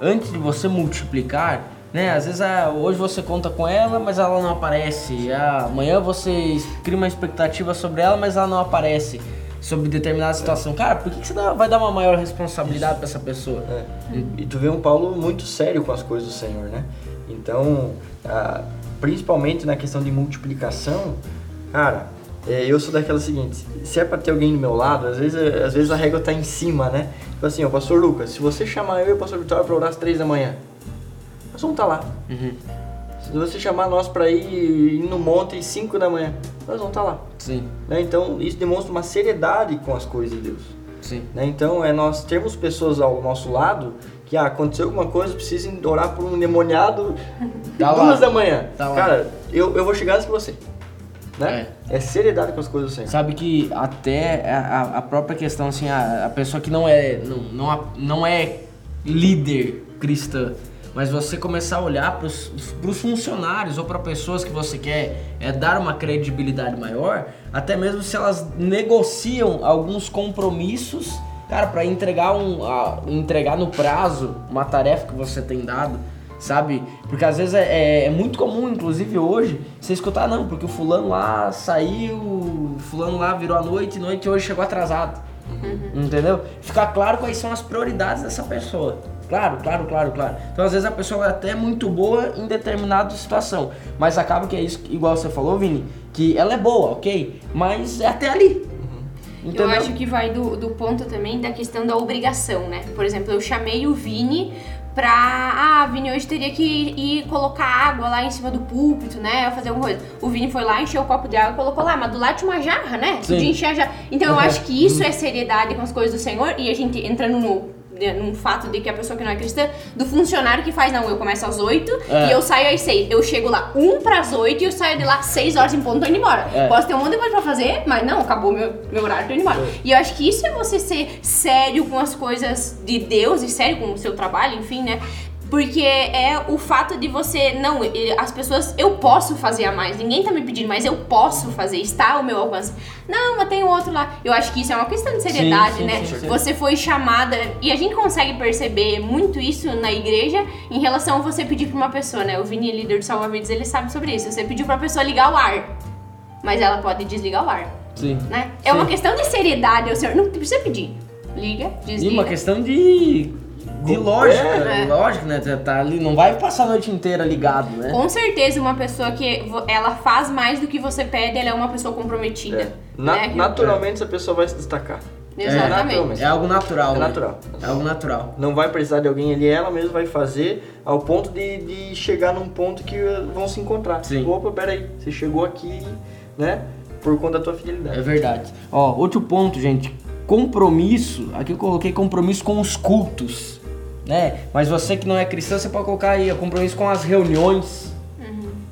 [0.00, 2.10] antes de você multiplicar, né?
[2.10, 5.30] Às vezes ah, hoje você conta com ela, mas ela não aparece.
[5.32, 9.20] Ah, amanhã você cria uma expectativa sobre ela, mas ela não aparece
[9.60, 10.74] sobre determinada situação.
[10.74, 13.64] Cara, por que, que você vai dar uma maior responsabilidade pra essa pessoa?
[13.70, 13.84] É.
[14.36, 16.84] E tu vê um Paulo muito sério com as coisas do Senhor, né?
[17.28, 17.92] Então,
[18.26, 18.62] ah,
[19.00, 21.14] principalmente na questão de multiplicação,
[21.72, 22.08] cara,
[22.46, 25.36] é, eu sou daquela seguinte, se é pra ter alguém do meu lado, às vezes,
[25.62, 27.08] às vezes a régua tá em cima, né?
[27.32, 29.90] Tipo assim, ó, pastor Lucas, se você chamar eu e o pastor Vitória pra orar
[29.90, 30.54] às três da manhã,
[31.52, 32.00] nós vamos estar lá.
[32.28, 32.52] Uhum.
[33.22, 34.44] Se você chamar nós pra ir,
[35.02, 36.34] ir no monte às 5 da manhã,
[36.68, 37.18] nós vamos estar lá.
[37.38, 38.00] Sim, né?
[38.00, 40.60] Então, isso demonstra uma seriedade com as coisas de Deus.
[41.00, 41.22] sim.
[41.34, 41.46] Né?
[41.46, 43.94] Então é nós termos pessoas ao nosso lado
[44.26, 47.14] que ah, aconteceu alguma coisa, precisam orar por um endemoniado
[47.78, 48.04] Tá lá.
[48.04, 48.66] duas da manhã.
[48.76, 48.94] Tá lá.
[48.94, 50.54] Cara, eu, eu vou chegar antes que você.
[51.38, 51.66] Né?
[51.90, 51.98] É.
[52.00, 53.08] seriedade com as coisas Senhor.
[53.08, 54.58] Sabe que até a,
[54.98, 58.60] a- própria questão, assim, a, a pessoa que não é, não, não, não é
[59.04, 60.52] líder cristã,
[60.94, 65.50] mas você começar a olhar para os funcionários ou para pessoas que você quer é,
[65.50, 71.12] dar uma credibilidade maior, até mesmo se elas negociam alguns compromissos,
[71.48, 75.98] cara, para entregar, um, a- entregar no prazo uma tarefa que você tem dado
[76.44, 76.82] sabe?
[77.08, 80.68] Porque às vezes é, é- é muito comum, inclusive hoje, você escutar, não, porque o
[80.68, 85.20] fulano lá saiu, fulano lá virou a noite, noite hoje chegou atrasado.
[85.94, 86.40] Entendeu?
[86.62, 88.98] Ficar claro quais são as prioridades dessa pessoa.
[89.28, 90.36] Claro, claro, claro, claro.
[90.52, 94.56] Então às vezes a pessoa é até muito boa em determinada situação, mas acaba que
[94.56, 97.40] é isso, igual você falou, Vini, que ela é boa, ok?
[97.54, 98.66] Mas é até ali.
[99.44, 99.68] Entendeu?
[99.68, 102.80] Eu acho que vai do, do ponto também da questão da obrigação, né?
[102.94, 104.54] Por exemplo, eu chamei o Vini
[104.94, 105.10] pra.
[105.12, 109.50] Ah, Vini, hoje teria que ir colocar água lá em cima do púlpito, né?
[109.50, 110.00] Fazer alguma coisa.
[110.20, 112.36] O Vini foi lá, encheu o copo de água e colocou lá, mas do lado
[112.36, 113.18] tinha uma jarra, né?
[113.22, 113.34] Sim.
[113.34, 113.92] Podia encher a jarra.
[114.10, 114.40] Então eu Uhum.
[114.40, 117.83] acho que isso é seriedade com as coisas do Senhor e a gente entrando no.
[118.18, 121.08] Num fato de que a pessoa que não é cristã, do funcionário que faz, não,
[121.08, 122.26] eu começo às 8 É.
[122.26, 123.08] e eu saio às 6.
[123.10, 125.98] Eu chego lá 1 pras 8 e eu saio de lá 6 horas em ponto
[125.98, 126.48] e tô indo embora.
[126.54, 126.66] É.
[126.66, 129.32] Posso ter um monte de coisa pra fazer, mas não, acabou meu, meu horário, tô
[129.34, 129.60] indo embora.
[129.84, 133.48] E eu acho que isso é você ser sério com as coisas de Deus e
[133.48, 135.00] sério com o seu trabalho, enfim, né?
[135.54, 137.52] Porque é o fato de você.
[137.52, 137.80] Não,
[138.18, 138.74] as pessoas.
[138.76, 139.96] Eu posso fazer a mais.
[139.98, 141.76] Ninguém tá me pedindo, mas eu posso fazer.
[141.76, 142.72] Está ao meu alcance.
[143.08, 144.16] Não, mas tem outro lá.
[144.24, 146.04] Eu acho que isso é uma questão de seriedade, Sim, sim, né?
[146.04, 146.26] certeza.
[146.26, 147.36] Você foi chamada.
[147.62, 151.76] E a gente consegue perceber muito isso na igreja em relação a você pedir pra
[151.76, 152.40] uma pessoa, né?
[152.40, 154.32] O Vini, líder do Salva Vidas, ele sabe sobre isso.
[154.32, 155.78] Você pediu pra pessoa ligar o ar.
[156.42, 158.18] Mas ela pode desligar o ar, Sim.
[158.28, 158.50] né?
[158.64, 158.76] É Sim.
[158.76, 160.16] uma questão de seriedade ao senhor.
[160.16, 160.96] Não precisa pedir.
[161.36, 162.12] Liga, E desliga.
[162.14, 163.32] uma questão de.
[163.84, 164.42] De lógica.
[164.44, 164.84] É.
[164.86, 165.40] Lógica, né?
[165.40, 167.90] Você Tá ali, não vai passar a noite inteira ligado, né?
[167.90, 171.68] Com certeza, uma pessoa que ela faz mais do que você pede, ela é uma
[171.68, 172.62] pessoa comprometida.
[172.62, 172.72] É.
[172.96, 173.32] Na- né?
[173.34, 175.00] naturalmente essa pessoa vai se destacar.
[175.36, 175.68] Exatamente.
[175.70, 176.22] naturalmente.
[176.22, 176.90] É algo natural.
[176.94, 177.06] É né?
[177.08, 177.38] natural.
[177.60, 178.34] É algo natural.
[178.38, 182.32] Não vai precisar de alguém ali, ela mesma vai fazer ao ponto de, de chegar
[182.32, 184.04] num ponto que eh, vão se encontrar.
[184.04, 184.24] Sim.
[184.28, 185.82] Opa, peraí, você chegou aqui,
[186.38, 186.62] né?
[187.02, 188.00] Por conta da tua É fidelidade.
[188.02, 188.52] verdade.
[188.70, 189.92] Ó, outro ponto, gente.
[190.26, 191.28] Compromisso.
[191.34, 193.53] Aqui eu coloquei compromisso com os cultos.
[194.06, 194.40] Né?
[194.52, 197.92] Mas você que não é cristão, você pode colocar aí, ó, compromisso com as reuniões.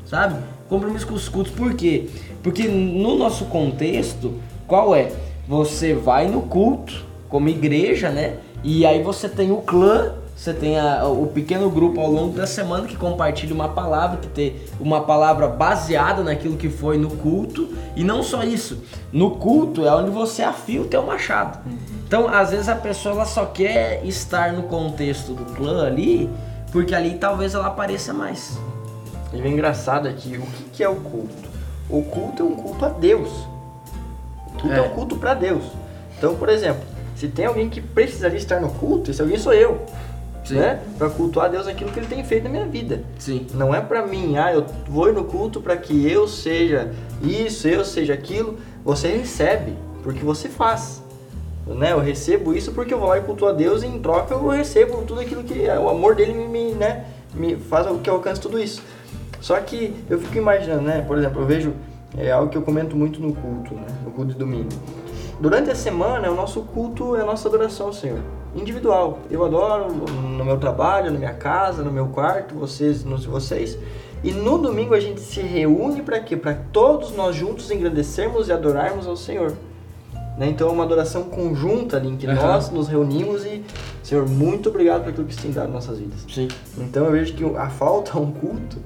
[0.07, 0.41] Sabe?
[0.69, 1.53] Compromisso com os cultos.
[1.53, 2.09] Por quê?
[2.43, 4.35] Porque no nosso contexto,
[4.67, 5.11] qual é?
[5.49, 8.37] Você vai no culto, como igreja, né?
[8.63, 12.49] E aí você tem o clã, você tem a- o pequeno grupo ao longo da
[12.49, 17.69] semana que compartilha uma palavra, que tem uma palavra baseada naquilo que foi no culto.
[17.95, 21.61] E não só isso, no culto é onde você afia o teu machado.
[22.05, 26.29] Então, às vezes a pessoa ela só quer estar no contexto do clã ali,
[26.73, 28.59] porque ali talvez ela apareça mais.
[29.33, 31.49] E o engraçado é que o que, que é o culto?
[31.89, 33.31] O culto é um culto a Deus.
[34.49, 34.83] O culto é, É.
[34.83, 35.63] um culto para Deus.
[36.19, 36.83] Então, por exemplo,
[37.15, 39.83] se tem alguém que precisaria estar no culto, esse alguém sou eu.
[40.45, 40.57] Sim.
[40.57, 40.81] Né?
[40.99, 43.03] Para cultuar a Deus aquilo que ele tem feito na minha vida.
[43.19, 43.47] Sim.
[43.55, 47.85] Não é pra mim, ah, eu vou no culto para que eu seja isso, eu
[47.85, 48.59] seja aquilo.
[48.85, 51.03] Você recebe, porque você faz.
[51.67, 51.93] Né?
[51.93, 54.49] Eu recebo isso porque eu vou lá e cultuo a Deus e em troca eu
[54.49, 58.41] recebo tudo aquilo que o amor dele me, me, né, me faz que eu alcance
[58.41, 58.83] tudo isso.
[59.41, 61.05] Só que eu fico imaginando, né?
[61.07, 61.73] Por exemplo, eu vejo
[62.17, 63.87] é algo que eu comento muito no culto, né?
[64.05, 64.69] No culto de domingo.
[65.41, 68.21] Durante a semana, o nosso culto é a nossa adoração ao Senhor.
[68.55, 69.21] Individual.
[69.31, 73.79] Eu adoro no meu trabalho, na minha casa, no meu quarto, vocês, nos vocês.
[74.23, 76.37] E no domingo a gente se reúne para quê?
[76.37, 79.53] Para todos nós juntos engrandecermos e adorarmos ao Senhor.
[80.39, 80.49] Né?
[80.49, 82.35] Então é uma adoração conjunta ali em que Aham.
[82.41, 83.63] nós nos reunimos e,
[84.03, 86.21] Senhor, muito obrigado por aquilo que você tem dado em nossas vidas.
[86.33, 86.49] Sim.
[86.79, 88.79] Então eu vejo que a falta a um culto,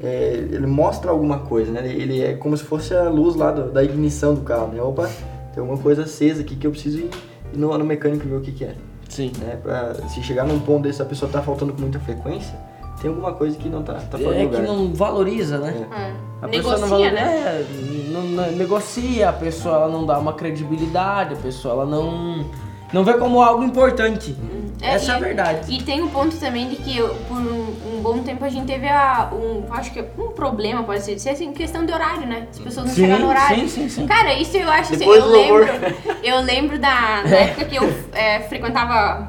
[0.00, 1.86] é, ele mostra alguma coisa, né?
[1.86, 4.80] Ele, ele é como se fosse a luz lá do- da ignição do carro, né?
[4.82, 5.08] Opa,
[5.52, 7.10] tem alguma coisa acesa aqui que eu preciso ir,
[7.52, 8.74] ir no, no mecânico ver o que, que é.
[9.08, 9.32] Sim.
[9.38, 9.58] Né?
[9.62, 12.54] Pra, se chegar num ponto desse, a pessoa tá faltando com muita frequência,
[13.00, 14.62] tem alguma coisa que não tá, tá fora É do que lugar.
[14.62, 15.86] não valoriza, né?
[15.90, 16.12] É.
[16.44, 17.36] A pessoa Negocia, não valoriza, né?
[17.46, 17.66] é,
[18.12, 22.44] não, não- negocia, a pessoa ela não dá uma credibilidade, a pessoa ela não
[22.92, 24.36] não vê como algo importante.
[24.80, 25.74] É, Essa é a e- verdade.
[25.74, 28.66] E tem um ponto também de que eu, por um, um bom tempo a gente
[28.66, 32.46] teve a, um, acho que um problema, pode ser dizer assim, questão de horário, né?
[32.50, 33.58] As pessoas não Sim, chegam no horário.
[33.60, 34.06] sim, sim, sim.
[34.06, 35.60] Cara, isso eu acho assim, Depois eu do louvor.
[35.62, 39.28] lembro, eu lembro da, da época que eu é, frequentava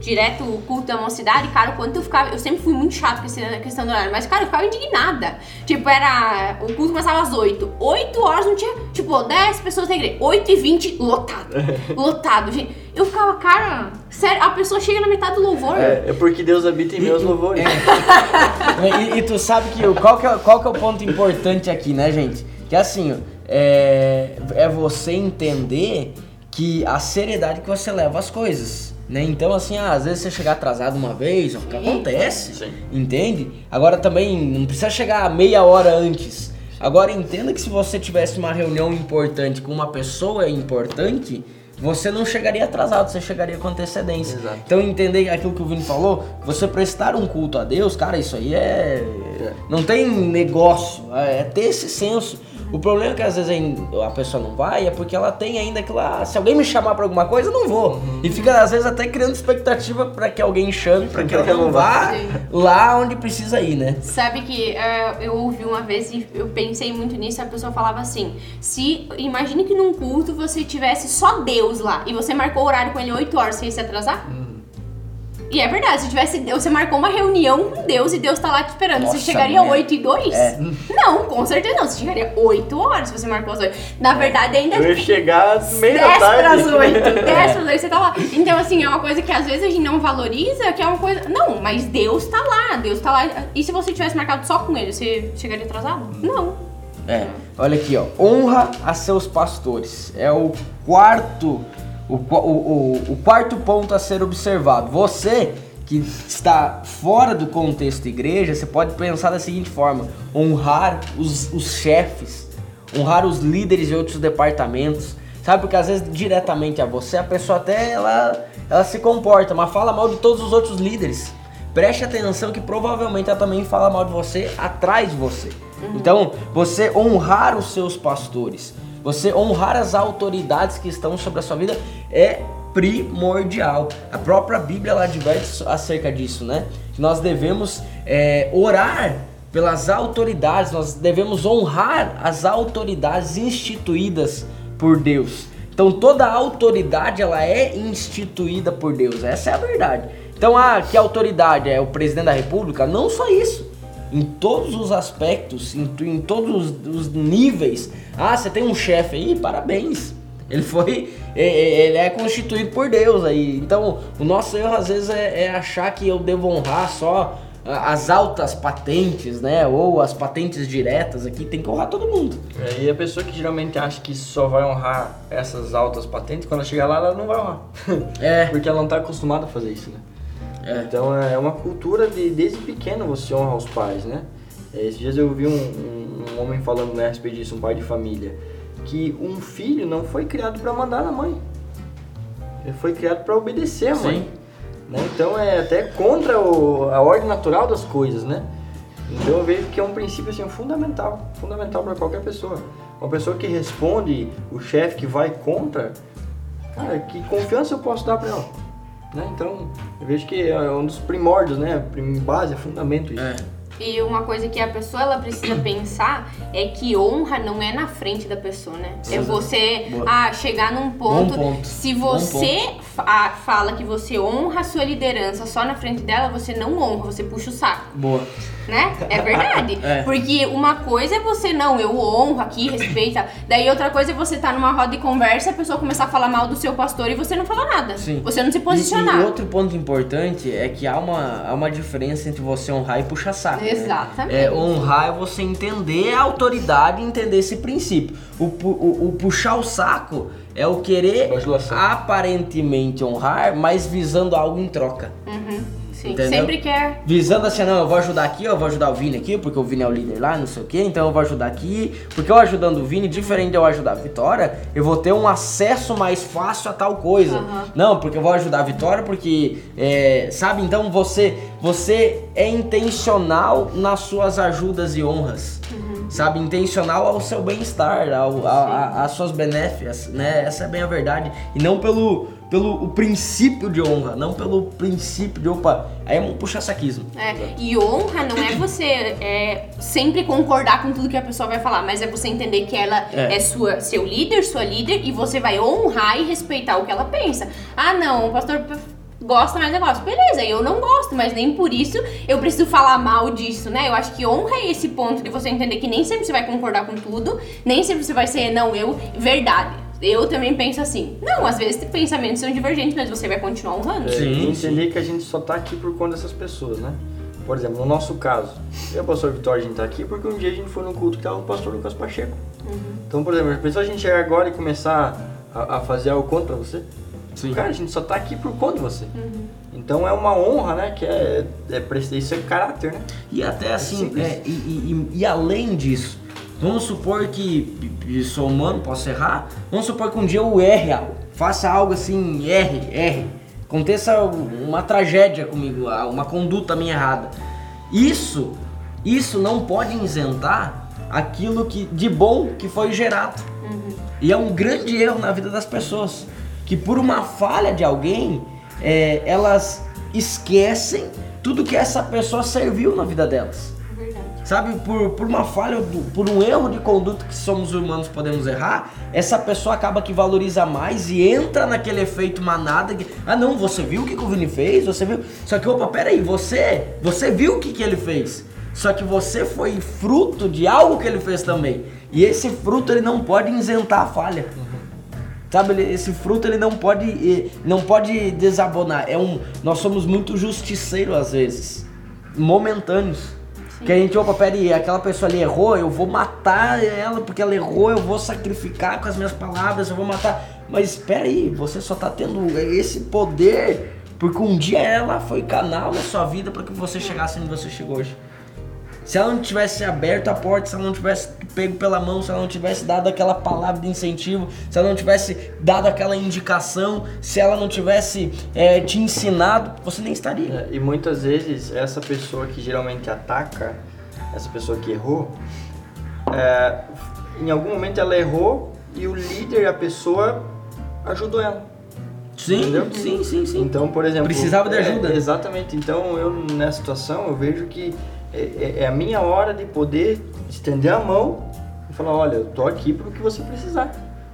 [0.00, 3.20] direto o culto da mocidade, cara, o quanto eu ficava, eu sempre fui muito chato
[3.20, 5.38] com essa questão do horário, mas cara, eu ficava indignada.
[5.66, 9.96] Tipo, era, o culto começava às 8, 8 horas não tinha, tipo, 10 pessoas na
[9.96, 11.56] igreja, 8 e 20, lotado,
[11.96, 12.76] lotado, gente.
[12.94, 16.66] Eu ficava, cara, sério, a pessoa chega na metade do louvor, É, é porque Deus
[16.66, 17.62] habita em meus louvores.
[19.14, 21.70] E, e tu sabe que o- qual que, é, qual que é o ponto importante
[21.70, 22.44] aqui, né, gente?
[22.68, 26.12] Que assim, ó, é, é você entender
[26.50, 28.94] que a seriedade que você leva as coisas.
[29.08, 29.22] Né?
[29.22, 32.72] Então, assim, ah, às vezes você chegar atrasado uma vez, ó, acontece, Sim.
[32.92, 33.50] entende?
[33.70, 36.52] Agora também não precisa chegar meia hora antes.
[36.78, 41.42] Agora entenda que se você tivesse uma reunião importante com uma pessoa importante,
[41.80, 44.36] você não chegaria atrasado, você chegaria com antecedência.
[44.36, 44.58] Exato.
[44.66, 48.36] Então entender aquilo que o Vini falou, você prestar um culto a Deus, cara, isso
[48.36, 49.04] aí é.
[49.70, 52.38] Não tem negócio, é ter esse senso.
[52.72, 53.50] O problema é que às vezes
[54.04, 56.24] a- pessoa não vai é porque ela tem ainda aquilo lá.
[56.24, 57.92] Se alguém me chamar pra alguma coisa, eu não vou.
[57.94, 58.20] Uhum.
[58.22, 61.52] E fica às vezes até criando expectativa pra que alguém chame, pra que ela que
[61.52, 62.28] não ela vá Sim.
[62.50, 63.96] lá onde precisa ir, né?
[64.02, 68.00] Sabe que é, eu ouvi uma vez e eu pensei muito nisso, a pessoa falava
[68.00, 72.66] assim: se imagine que num culto você tivesse só Deus lá e você marcou o
[72.66, 74.26] horário com ele 8 horas, você ia se atrasar?
[75.50, 78.62] E é verdade, se tivesse, você marcou uma reunião com Deus e Deus tá lá
[78.62, 79.78] te esperando, Nossa, você chegaria mulher.
[79.80, 80.34] 8 e 2?
[80.34, 80.58] É.
[80.90, 83.78] Não, com certeza não, você chegaria 8 horas se você marcou as 8.
[83.98, 86.62] Na verdade, ainda Eu ia chegar às meia 10 da tarde.
[86.62, 86.92] pras 8,
[87.24, 88.14] 10 pras 8, você tá lá.
[88.34, 90.98] Então, assim, é uma coisa que às vezes a gente não valoriza, que é uma
[90.98, 91.22] coisa.
[91.30, 93.28] Não, mas Deus tá lá, Deus tá lá.
[93.54, 96.10] E se você tivesse marcado só com ele, você chegaria atrasado?
[96.22, 96.56] Não.
[97.08, 98.04] É, olha aqui, ó.
[98.22, 100.12] Honra a seus pastores.
[100.14, 100.52] É o
[100.84, 101.64] quarto,
[102.08, 104.90] o, o, o, o quarto ponto a ser observado.
[104.90, 105.54] Você
[105.86, 111.76] que está fora do contexto igreja, você pode pensar da seguinte forma: honrar os, os
[111.76, 112.48] chefes,
[112.96, 115.62] honrar os líderes de outros departamentos, sabe?
[115.62, 119.92] Porque às vezes diretamente a você a pessoa até ela, ela se comporta, mas fala
[119.92, 121.32] mal de todos os outros líderes.
[121.72, 125.50] Preste atenção que provavelmente ela também fala mal de você atrás de você.
[125.94, 131.56] Então, você honrar os seus pastores, você honrar as autoridades que estão sobre a sua
[131.56, 131.78] vida
[132.10, 133.88] é primordial.
[134.12, 136.66] A própria Bíblia ela adverte acerca disso, né?
[136.94, 139.16] Que nós devemos é, orar
[139.52, 144.44] pelas autoridades, nós devemos honrar as autoridades instituídas
[144.78, 145.46] por Deus.
[145.72, 150.08] Então toda autoridade ela é instituída por Deus, essa é a verdade.
[150.36, 152.86] Então ah, que autoridade é o presidente da república?
[152.86, 153.67] Não só isso.
[154.12, 157.90] Em todos os aspectos, em, em todos os, os níveis.
[158.16, 160.14] Ah, você tem um chefe aí, parabéns.
[160.50, 163.58] Ele foi, é, é, ele é constituído por Deus aí.
[163.58, 168.08] Então, o nosso erro às vezes é, é, achar que eu devo honrar só as
[168.08, 169.66] altas patentes, né?
[169.66, 172.38] Ou as patentes diretas aqui, tem que honrar todo mundo.
[172.58, 176.60] É, e a pessoa que geralmente acha que só vai honrar essas altas patentes, quando
[176.60, 177.60] ela chegar lá, ela não vai honrar.
[178.20, 178.46] É.
[178.50, 179.98] Porque ela não está acostumada a fazer isso, né?
[180.68, 180.82] É.
[180.82, 184.22] Então é uma cultura de desde pequeno você honra os pais, né?
[184.74, 187.60] É, esses dias eu vi um, um, um homem falando né, a respeito disso, um
[187.60, 188.36] pai de família
[188.84, 191.40] que um filho não foi criado para mandar na mãe.
[192.64, 194.28] Ele foi criado para obedecer a mãe.
[194.88, 194.98] Né?
[195.14, 198.44] Então é até contra o, a ordem natural das coisas, né?
[199.10, 202.62] Então eu vejo que é um princípio assim, fundamental, fundamental para qualquer pessoa.
[203.00, 205.92] Uma pessoa que responde o chefe que vai contra,
[206.74, 208.67] cara, que confiança eu posso dar para ela?
[209.14, 209.28] Né?
[209.34, 211.82] Então eu vejo que é um dos primórdios, né?
[212.22, 213.22] Base, é fundamento isso.
[213.22, 213.36] É.
[213.80, 217.86] E uma coisa que a pessoa ela precisa pensar é que honra não é na
[217.86, 218.98] frente da pessoa, né?
[219.00, 219.16] É Sim.
[219.16, 221.66] É você ah, chegar num ponto, ponto.
[221.66, 222.82] Se você ponto.
[222.82, 227.12] Fa fala que você honra a sua liderança só na frente dela, você não honra,
[227.12, 227.84] você puxa o saco.
[227.94, 228.26] Boa.
[228.68, 228.94] Né?
[229.08, 229.78] É verdade.
[229.82, 230.02] é.
[230.02, 233.26] Porque uma coisa é você, não, eu honro aqui, respeita.
[233.48, 236.08] Daí outra coisa é você estar tá numa roda de conversa, a pessoa começar a
[236.08, 237.96] falar mal do seu pastor e você não falar nada.
[237.96, 238.20] Sim.
[238.22, 239.16] Você não se posicionar.
[239.16, 243.00] E, e outro ponto importante é que há uma, há uma diferença entre você honrar
[243.00, 243.64] e puxar saco.
[243.64, 244.34] Exatamente.
[244.34, 244.44] Né?
[244.44, 248.16] É, honrar é você entender a autoridade e entender esse princípio.
[248.38, 251.30] O, o, o puxar o saco é o querer
[251.70, 255.12] aparentemente honrar, mas visando algo em troca.
[255.26, 255.62] Uhum.
[256.00, 256.30] Sim, Entendeu?
[256.30, 257.02] sempre quer.
[257.04, 259.64] Visando assim, não, eu vou ajudar aqui, eu vou ajudar o Vini aqui, porque o
[259.64, 261.92] Vini é o líder lá, não sei o quê, então eu vou ajudar aqui.
[262.14, 265.26] Porque eu ajudando o Vini, diferente de eu ajudar a Vitória, eu vou ter um
[265.26, 267.38] acesso mais fácil a tal coisa.
[267.38, 267.62] Uhum.
[267.74, 273.72] Não, porque eu vou ajudar a Vitória, porque, é, sabe, então você, você é intencional
[273.74, 275.60] nas suas ajudas e honras.
[275.72, 276.08] Uhum.
[276.08, 278.06] Sabe, intencional ao seu bem-estar,
[278.94, 280.44] às suas benéficas, né?
[280.46, 281.32] Essa é bem a verdade.
[281.56, 286.20] E não pelo pelo o princípio de honra, não pelo princípio de opa, aí é
[286.20, 287.06] um puxa-saquismo.
[287.16, 291.60] É, e honra não é você é, sempre concordar com tudo que a pessoa vai
[291.60, 293.36] falar, mas é você entender que ela é.
[293.36, 297.04] é, sua, seu líder, sua líder, e você vai honrar e respeitar o que ela
[297.04, 297.48] pensa.
[297.76, 298.64] Ah, não, o pastor
[299.20, 300.02] gosta mais negócio.
[300.04, 303.88] Beleza, eu não gosto, mas nem por isso eu preciso falar mal disso, né?
[303.88, 306.46] Eu acho que honra é esse ponto de você entender que nem sempre você vai
[306.46, 311.18] concordar com tudo, nem sempre você vai ser, não, eu, verdade eu também penso assim.
[311.20, 314.08] Não, às vezes pensamentos são divergentes, mas você vai continuar honrando.
[314.08, 316.94] É, sim, entender que a gente só tá aqui por conta dessas pessoas, né?
[317.44, 318.52] Por exemplo, no nosso caso,
[318.92, 320.82] eu e o pastor Vitória, a gente tá aqui porque um dia a gente foi
[320.82, 322.36] num culto que tava o pastor Lucas Pacheco.
[322.68, 322.78] Uhum.
[323.08, 325.18] Então, por exemplo, pensou a gente chegar agora e começar
[325.54, 326.82] a, a, fazer algo contra você?
[327.34, 327.54] Sim.
[327.54, 329.04] Cara, a gente só tá aqui por conta de você.
[329.06, 329.46] Uhum.
[329.72, 330.90] Então é uma honra, né?
[330.90, 333.00] Que é, é, isso é caráter, né?
[333.32, 336.18] E até assim, é, e, e, e, e além disso,
[336.60, 339.48] Vamos supor que, sou humano, posso errar.
[339.70, 343.26] Vamos supor que um dia eu erre algo, faça algo assim, erre, erre.
[343.64, 347.30] Aconteça uma tragédia comigo, uma conduta minha errada.
[347.92, 348.54] Isso,
[349.04, 353.40] isso não pode isentar aquilo que de bom que foi gerado.
[353.62, 353.94] Uhum.
[354.20, 356.26] E é um grande erro na vida das pessoas.
[356.66, 358.42] Que por uma falha de alguém,
[358.82, 361.04] é, elas esquecem
[361.42, 363.77] tudo que essa pessoa serviu na vida delas
[364.48, 365.78] sabe, por, por uma falha,
[366.14, 370.64] por um erro de conduta que somos humanos podemos errar, essa pessoa acaba que valoriza
[370.64, 374.26] mais e entra naquele efeito manada que, ah não, você viu o que, que o
[374.26, 374.86] Vini fez?
[374.86, 375.20] Você viu?
[375.44, 378.42] Só que, opa, peraí, você, você viu o que, que ele fez?
[378.72, 381.84] Só que você foi fruto de algo que ele fez também.
[382.10, 384.46] E esse fruto ele não pode isentar a falha.
[385.50, 389.04] Sabe, esse fruto ele não pode não pode desabonar.
[389.08, 391.86] É um, nós somos muito justiceiros às vezes,
[392.34, 393.36] momentâneos.
[393.84, 397.54] Que a gente, opa, peraí, aquela pessoa ali errou, eu vou matar ela porque ela
[397.54, 400.64] errou, eu vou sacrificar com as minhas palavras, eu vou matar.
[400.68, 405.92] Mas espera aí, você só tá tendo esse poder porque um dia ela foi canal
[405.94, 408.16] na sua vida para que você chegasse onde você chegou hoje.
[409.08, 412.30] Se ela não tivesse aberto a porta, se ela não tivesse pego pela mão, se
[412.30, 417.06] ela não tivesse dado aquela palavra de incentivo, se ela não tivesse dado aquela indicação,
[417.22, 420.68] se ela não tivesse é, te ensinado, você nem estaria.
[420.70, 423.76] É, e muitas vezes essa pessoa que geralmente ataca,
[424.36, 425.32] essa pessoa que errou,
[426.30, 426.80] é,
[427.40, 430.44] em algum momento ela errou e o líder, a pessoa,
[431.06, 431.64] ajudou ela.
[432.36, 432.88] Sim, Entendeu?
[432.92, 433.62] sim, sim, sim.
[433.62, 434.26] Então, por exemplo.
[434.26, 435.14] Precisava de é, ajuda.
[435.14, 435.74] exatamente.
[435.74, 437.94] Então, eu nessa situação, eu vejo que
[438.32, 441.50] é, é- é a minha hora de poder estender a mão
[441.88, 443.92] e falar: olha, eu tô aqui pro que você precisar,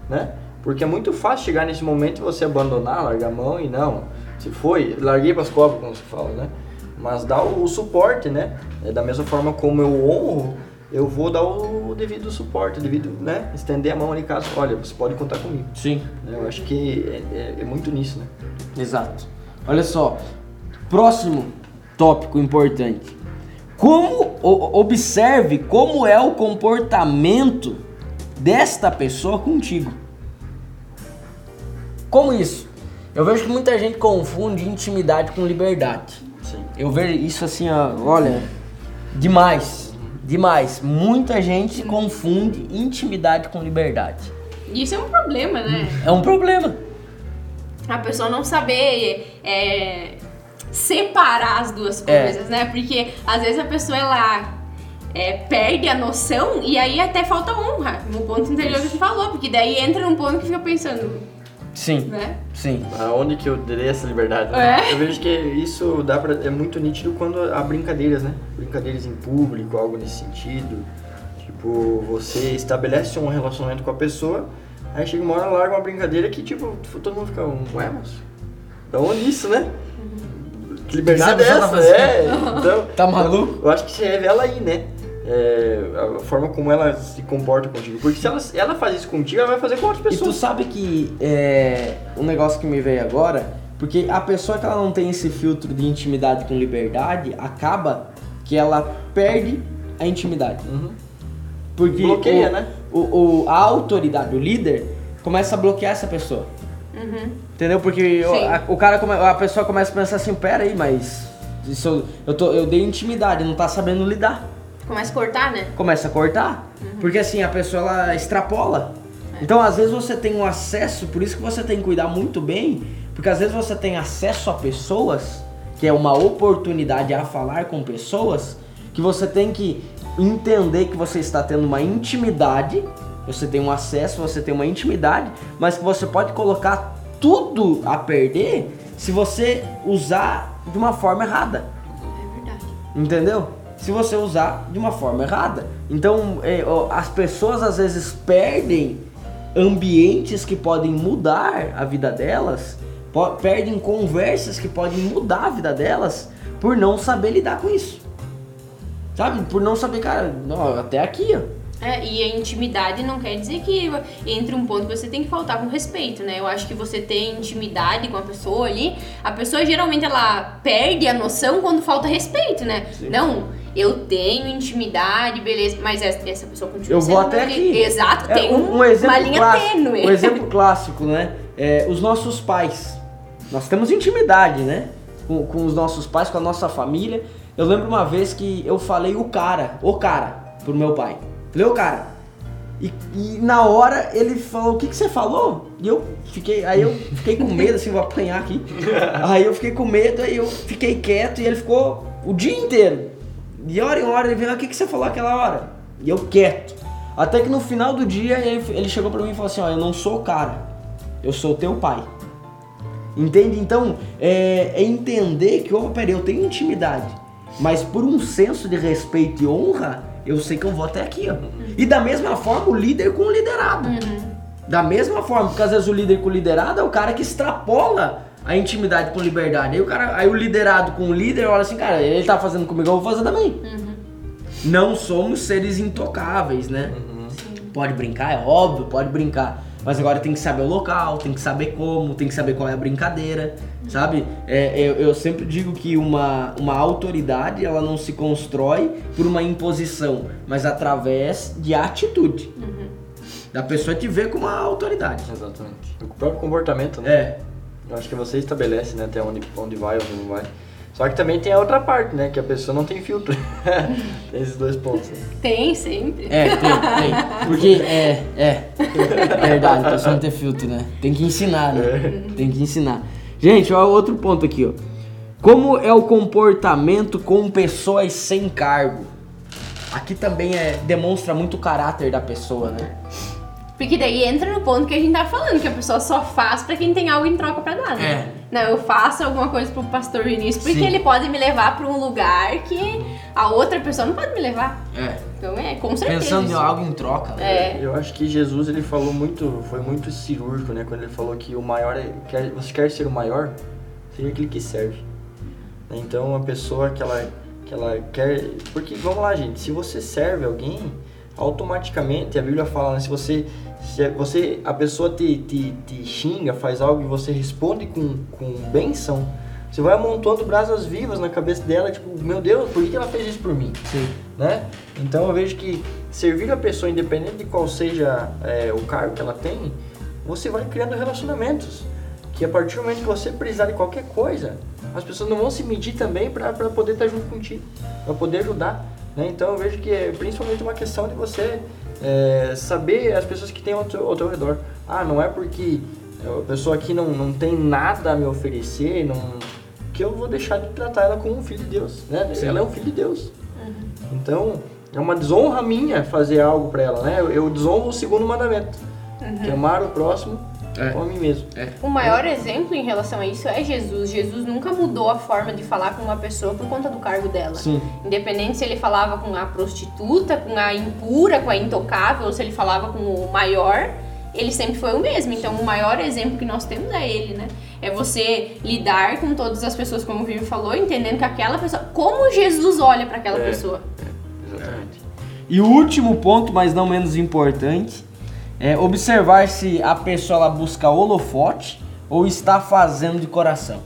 [0.09, 0.33] né?
[0.63, 4.05] Porque é muito fácil chegar nesse momento e você abandonar, largar a mão e não.
[4.39, 6.49] Se foi, larguei pras cobras, como se fala, né?
[6.99, 8.57] Mas dá o, o suporte, né?
[8.85, 10.55] É da mesma forma como eu honro,
[10.91, 13.51] eu vou dar o, devido suporte, devido, né?
[13.55, 15.65] Estender a mão ali caso, olha, você pode contar comigo.
[15.75, 16.01] Sim.
[16.25, 16.39] né?
[16.41, 18.27] Eu acho que é, é- é muito nisso, né?
[18.79, 19.27] Exato.
[19.69, 20.17] Olha só,
[20.89, 21.45] próximo
[21.99, 23.15] tópico importante.
[23.77, 27.77] Como observe como é o comportamento
[28.39, 29.93] desta pessoa contigo.
[32.11, 32.69] Como isso?
[33.15, 36.15] Eu vejo que muita gente confunde intimidade com liberdade.
[36.43, 36.65] Sim.
[36.77, 38.43] Eu vejo isso assim, ó, olha,
[39.17, 40.81] demais, demais.
[40.83, 44.33] Muita gente confunde intimidade com liberdade.
[44.73, 45.89] Isso é um problema, né?
[46.05, 46.77] É um problema.
[47.89, 50.14] A pessoa não saber é,
[50.75, 52.25] separar as duas É.
[52.25, 52.67] coisas, né?
[52.67, 54.55] Porque às vezes a pessoa ela
[55.15, 59.31] é, perde a noção e aí até falta honra no ponto anterior que você falou,
[59.31, 61.21] porque daí entra num ponto que fica pensando,
[61.73, 62.39] Sim, né?
[62.53, 62.85] sim.
[63.01, 64.51] Aonde que eu dei essa liberdade?
[64.53, 64.81] né?
[64.81, 64.93] É.
[64.93, 68.33] Eu vejo que isso dá pra, é muito nítido quando há brincadeiras, né?
[68.57, 70.85] Brincadeiras em público, algo nesse sentido.
[71.45, 74.49] Tipo, você estabelece um relacionamento com a pessoa,
[74.95, 77.43] aí chega uma hora, larga uma brincadeira que, tipo, todo mundo fica,
[77.75, 78.13] ué, mas
[78.93, 79.69] da onde isso, né?
[80.95, 81.97] Que liberdade é essa pessoa essa?
[81.97, 82.25] tá É,
[82.59, 82.87] então...
[82.97, 83.59] Tá maluco?
[83.63, 84.85] Eu acho que se revela aí, né?
[85.27, 85.79] É,
[86.17, 87.99] a forma como ela se comporta contigo.
[88.01, 90.37] Porque se ela, ela faz isso contigo, ela vai fazer com outras E tu pessoas.
[90.37, 93.47] sabe que é um negócio que me veio agora,
[93.79, 98.09] porque a pessoa que ela não tem esse filtro de intimidade com liberdade, acaba
[98.45, 99.63] que ela perde
[99.99, 100.63] a intimidade.
[100.69, 100.91] Uhum.
[101.75, 102.67] Porque Bloqueia, o, né?
[102.93, 102.99] O,
[103.45, 104.85] o- a autoridade, o líder,
[105.23, 106.45] começa a bloquear essa pessoa.
[106.97, 107.31] Uhum.
[107.55, 107.81] Entendeu?
[107.81, 111.27] Porque o, a, o cara come- a pessoa começa a pensar assim, pera aí, mas
[111.67, 114.49] isso eu, eu, tô, eu dei intimidade, não tá sabendo lidar.
[114.87, 115.67] Começa a cortar, né?
[115.77, 116.71] começa a cortar.
[117.01, 118.95] Porque assim, a pessoa ela extrapola.
[119.41, 122.41] Então, às vezes você tem um acesso, por isso que você tem que cuidar muito
[122.41, 122.83] bem,
[123.15, 125.43] porque às vezes você tem acesso a pessoas,
[125.81, 128.57] que é uma oportunidade a falar com pessoas,
[128.93, 129.83] que você tem que
[130.19, 132.85] entender que você está tendo uma intimidade,
[133.27, 137.97] você tem um acesso, você tem uma intimidade, mas que você pode colocar tudo a
[137.97, 141.65] perder se você usar de uma forma errada.
[142.03, 142.65] É verdade.
[142.95, 143.49] Entendeu?
[143.77, 145.67] Se você usar de uma forma errada.
[145.91, 149.01] Então, é, as pessoas às vezes perdem
[149.57, 152.77] ambientes que podem mudar a vida delas,
[153.41, 158.01] perdem conversas que podem mudar a vida delas por não saber lidar com isso.
[159.15, 159.45] Sabe?
[159.45, 161.64] Por não saber, cara, ó, até aqui, ó.
[162.03, 163.91] E a intimidade não quer dizer que
[164.27, 166.39] entre um ponto que você tem que faltar com respeito, né?
[166.39, 171.07] Eu acho que você tem intimidade com a pessoa ali, a pessoa geralmente ela perde
[171.07, 172.87] a noção quando falta respeito, né?
[173.11, 177.79] Não, eu tenho intimidade, beleza, mas essa essa pessoa continua Eu vou sendo até aqui.
[177.79, 180.07] Exato, É, tem um, um, um exemplo uma linha clássico, tênue.
[180.07, 181.37] Um exemplo clássico, né?
[181.57, 182.97] É, os nossos pais.
[183.51, 184.89] Nós temos intimidade, né?
[185.27, 187.23] Com, com os nossos pais, com a nossa família.
[187.57, 191.17] Eu lembro uma vez que eu falei o cara, o cara, pro meu pai.
[191.55, 192.15] O cara.
[192.81, 195.69] E, e na hora ele falou, o que, que você falou?
[195.81, 198.61] E eu fiquei, aí eu fiquei com medo, assim, vou apanhar aqui.
[199.23, 203.11] Aí eu fiquei com medo, aí eu fiquei quieto e ele ficou o dia inteiro.
[203.61, 205.71] De hora em hora ele veio, "Ah, o que, que você falou aquela hora?
[206.01, 206.75] E eu quieto.
[207.17, 209.69] Até que no final do dia ele, ele chegou pra mim e falou assim, ó,
[209.69, 210.67] eu não sou o cara,
[211.23, 212.03] eu sou teu pai.
[213.17, 213.59] Entende?
[213.59, 217.07] Então, é, é entender que, ó, peraí, eu tenho intimidade,
[217.61, 221.29] mas por um senso de respeito e honra, eu sei que eu vou até aqui,
[221.31, 221.37] ó.
[221.77, 223.89] E da mesma forma, o líder com o liderado.
[224.67, 227.23] Da mesma forma, porque às vezes o líder com o liderado é o cara que
[227.23, 229.75] extrapola a intimidade com liberdade.
[229.77, 232.67] Aí o, cara, aí o liderado com o líder olha assim, cara, ele tá fazendo
[232.67, 233.61] comigo, eu vou fazer também.
[234.65, 236.93] Não somos seres intocáveis, né?
[237.73, 239.63] Pode brincar, é óbvio, pode brincar.
[239.85, 242.69] Mas agora tem que saber o local, tem que saber como, tem que saber qual
[242.69, 243.57] é a brincadeira,
[243.89, 244.25] sabe?
[244.47, 249.43] É, eu, eu sempre digo que uma, uma autoridade ela não se constrói por uma
[249.43, 252.53] imposição, mas através de atitude.
[253.53, 255.23] Da pessoa te ver como uma autoridade.
[255.31, 255.97] Exatamente.
[256.03, 257.11] O próprio comportamento, né?
[257.11, 257.39] É.
[257.89, 260.43] Eu acho que você estabelece, né, até onde, onde vai, onde não vai.
[260.95, 263.37] Só que também tem a outra parte, né, que a pessoa não tem filtro.
[264.31, 265.11] tem esses dois pontos.
[265.11, 265.17] Né?
[265.43, 266.27] Tem, sempre.
[266.31, 267.47] É, tem, tem.
[267.47, 268.69] Porque é, é.
[269.47, 270.87] Verdade, a pessoa não tem filtro, né?
[271.03, 272.25] Tem que ensinar, né?
[272.37, 273.03] Tem que ensinar.
[273.39, 274.73] Gente, olha outro ponto aqui, ó.
[275.43, 279.05] Como é o comportamento com pessoas sem cargo?
[279.93, 282.97] Aqui também é, demonstra muito o caráter da pessoa, né?
[283.77, 286.63] Porque daí entra no ponto que a gente tá falando, que a pessoa só faz
[286.63, 288.05] pra quem tem algo em troca pra dar, né?
[288.05, 288.34] É.
[288.55, 290.87] Não, eu faço alguma coisa pro pastor Vinícius porque Sim.
[290.87, 294.81] ele pode me levar pra um lugar que a outra pessoa não pode me levar.
[294.97, 295.19] É.
[295.37, 296.21] Então é, com certeza.
[296.21, 296.57] Pensando em isso.
[296.57, 297.43] algo em troca, né?
[297.43, 297.79] É.
[297.83, 300.85] Eu acho que Jesus ele falou muito, foi muito cirúrgico, né?
[300.89, 303.51] Quando ele falou que o maior é, quer, você quer ser o maior,
[304.15, 305.03] seja aquele que serve.
[305.91, 307.29] Então a pessoa que ela,
[307.67, 308.41] que ela quer,
[308.73, 310.93] porque vamos lá, gente, se você serve alguém,
[311.37, 313.01] automaticamente a Bíblia fala, né?
[313.01, 313.47] Se você,
[313.85, 318.53] se você a pessoa te, te, te xinga, faz algo e você responde com, com
[318.73, 319.29] bênção,
[319.71, 323.09] você vai amontoando brasas vivas na cabeça dela, tipo, meu Deus, por que que ela
[323.09, 323.73] fez isso por mim?
[323.91, 324.09] Sim.
[324.39, 324.69] né?
[325.01, 329.21] Então eu vejo que servir a pessoa, independente de qual seja é, o cargo que
[329.21, 329.73] ela tem,
[330.25, 331.83] você vai criando relacionamentos.
[332.35, 334.57] Que a partir do momento que você precisar de qualquer coisa,
[334.93, 337.63] as pessoas não vão se medir também para poder estar junto contigo,
[338.05, 338.85] para poder ajudar.
[339.17, 339.29] Né?
[339.29, 341.61] Então eu vejo que é principalmente uma questão de você
[342.05, 344.59] é, saber as pessoas que tem ao teu, ao teu redor.
[344.87, 345.81] Ah, não é porque
[346.25, 349.39] a pessoa aqui não, não tem nada a me oferecer, não,
[349.93, 352.03] que eu vou deixar de tratar ela como um filho de Deus.
[352.11, 352.31] Né?
[352.43, 353.33] Ela é um filho de Deus.
[354.13, 354.61] Então,
[354.95, 357.21] é uma desonra minha fazer algo pra ela, né?
[357.21, 358.79] Eu, eu desonro o segundo mandamento,
[359.43, 360.39] que é amar o próximo
[360.77, 360.93] É.
[361.05, 361.47] mim mesmo.
[361.83, 364.11] O maior exemplo em relação a isso é Jesus.
[364.11, 367.55] Jesus nunca mudou a forma de falar com uma pessoa por conta do cargo dela.
[367.55, 367.81] Sim.
[368.05, 372.43] Independente se ele falava com a prostituta, com a impura, com a intocável, ou se
[372.43, 373.91] ele falava com o maior,
[374.35, 375.33] ele sempre foi o mesmo.
[375.33, 377.47] Então, o maior exemplo que nós temos é ele, né?
[377.81, 381.85] É você lidar com todas as pessoas, como o Vivi falou, entendendo que aquela pessoa.
[381.93, 383.45] Como Jesus olha para aquela É.
[383.45, 383.81] pessoa.
[384.49, 385.01] Exatamente.
[385.49, 388.03] E o último ponto, mas não menos importante,
[388.61, 393.81] é observar se a pessoa ela busca holofote ou está fazendo de coração.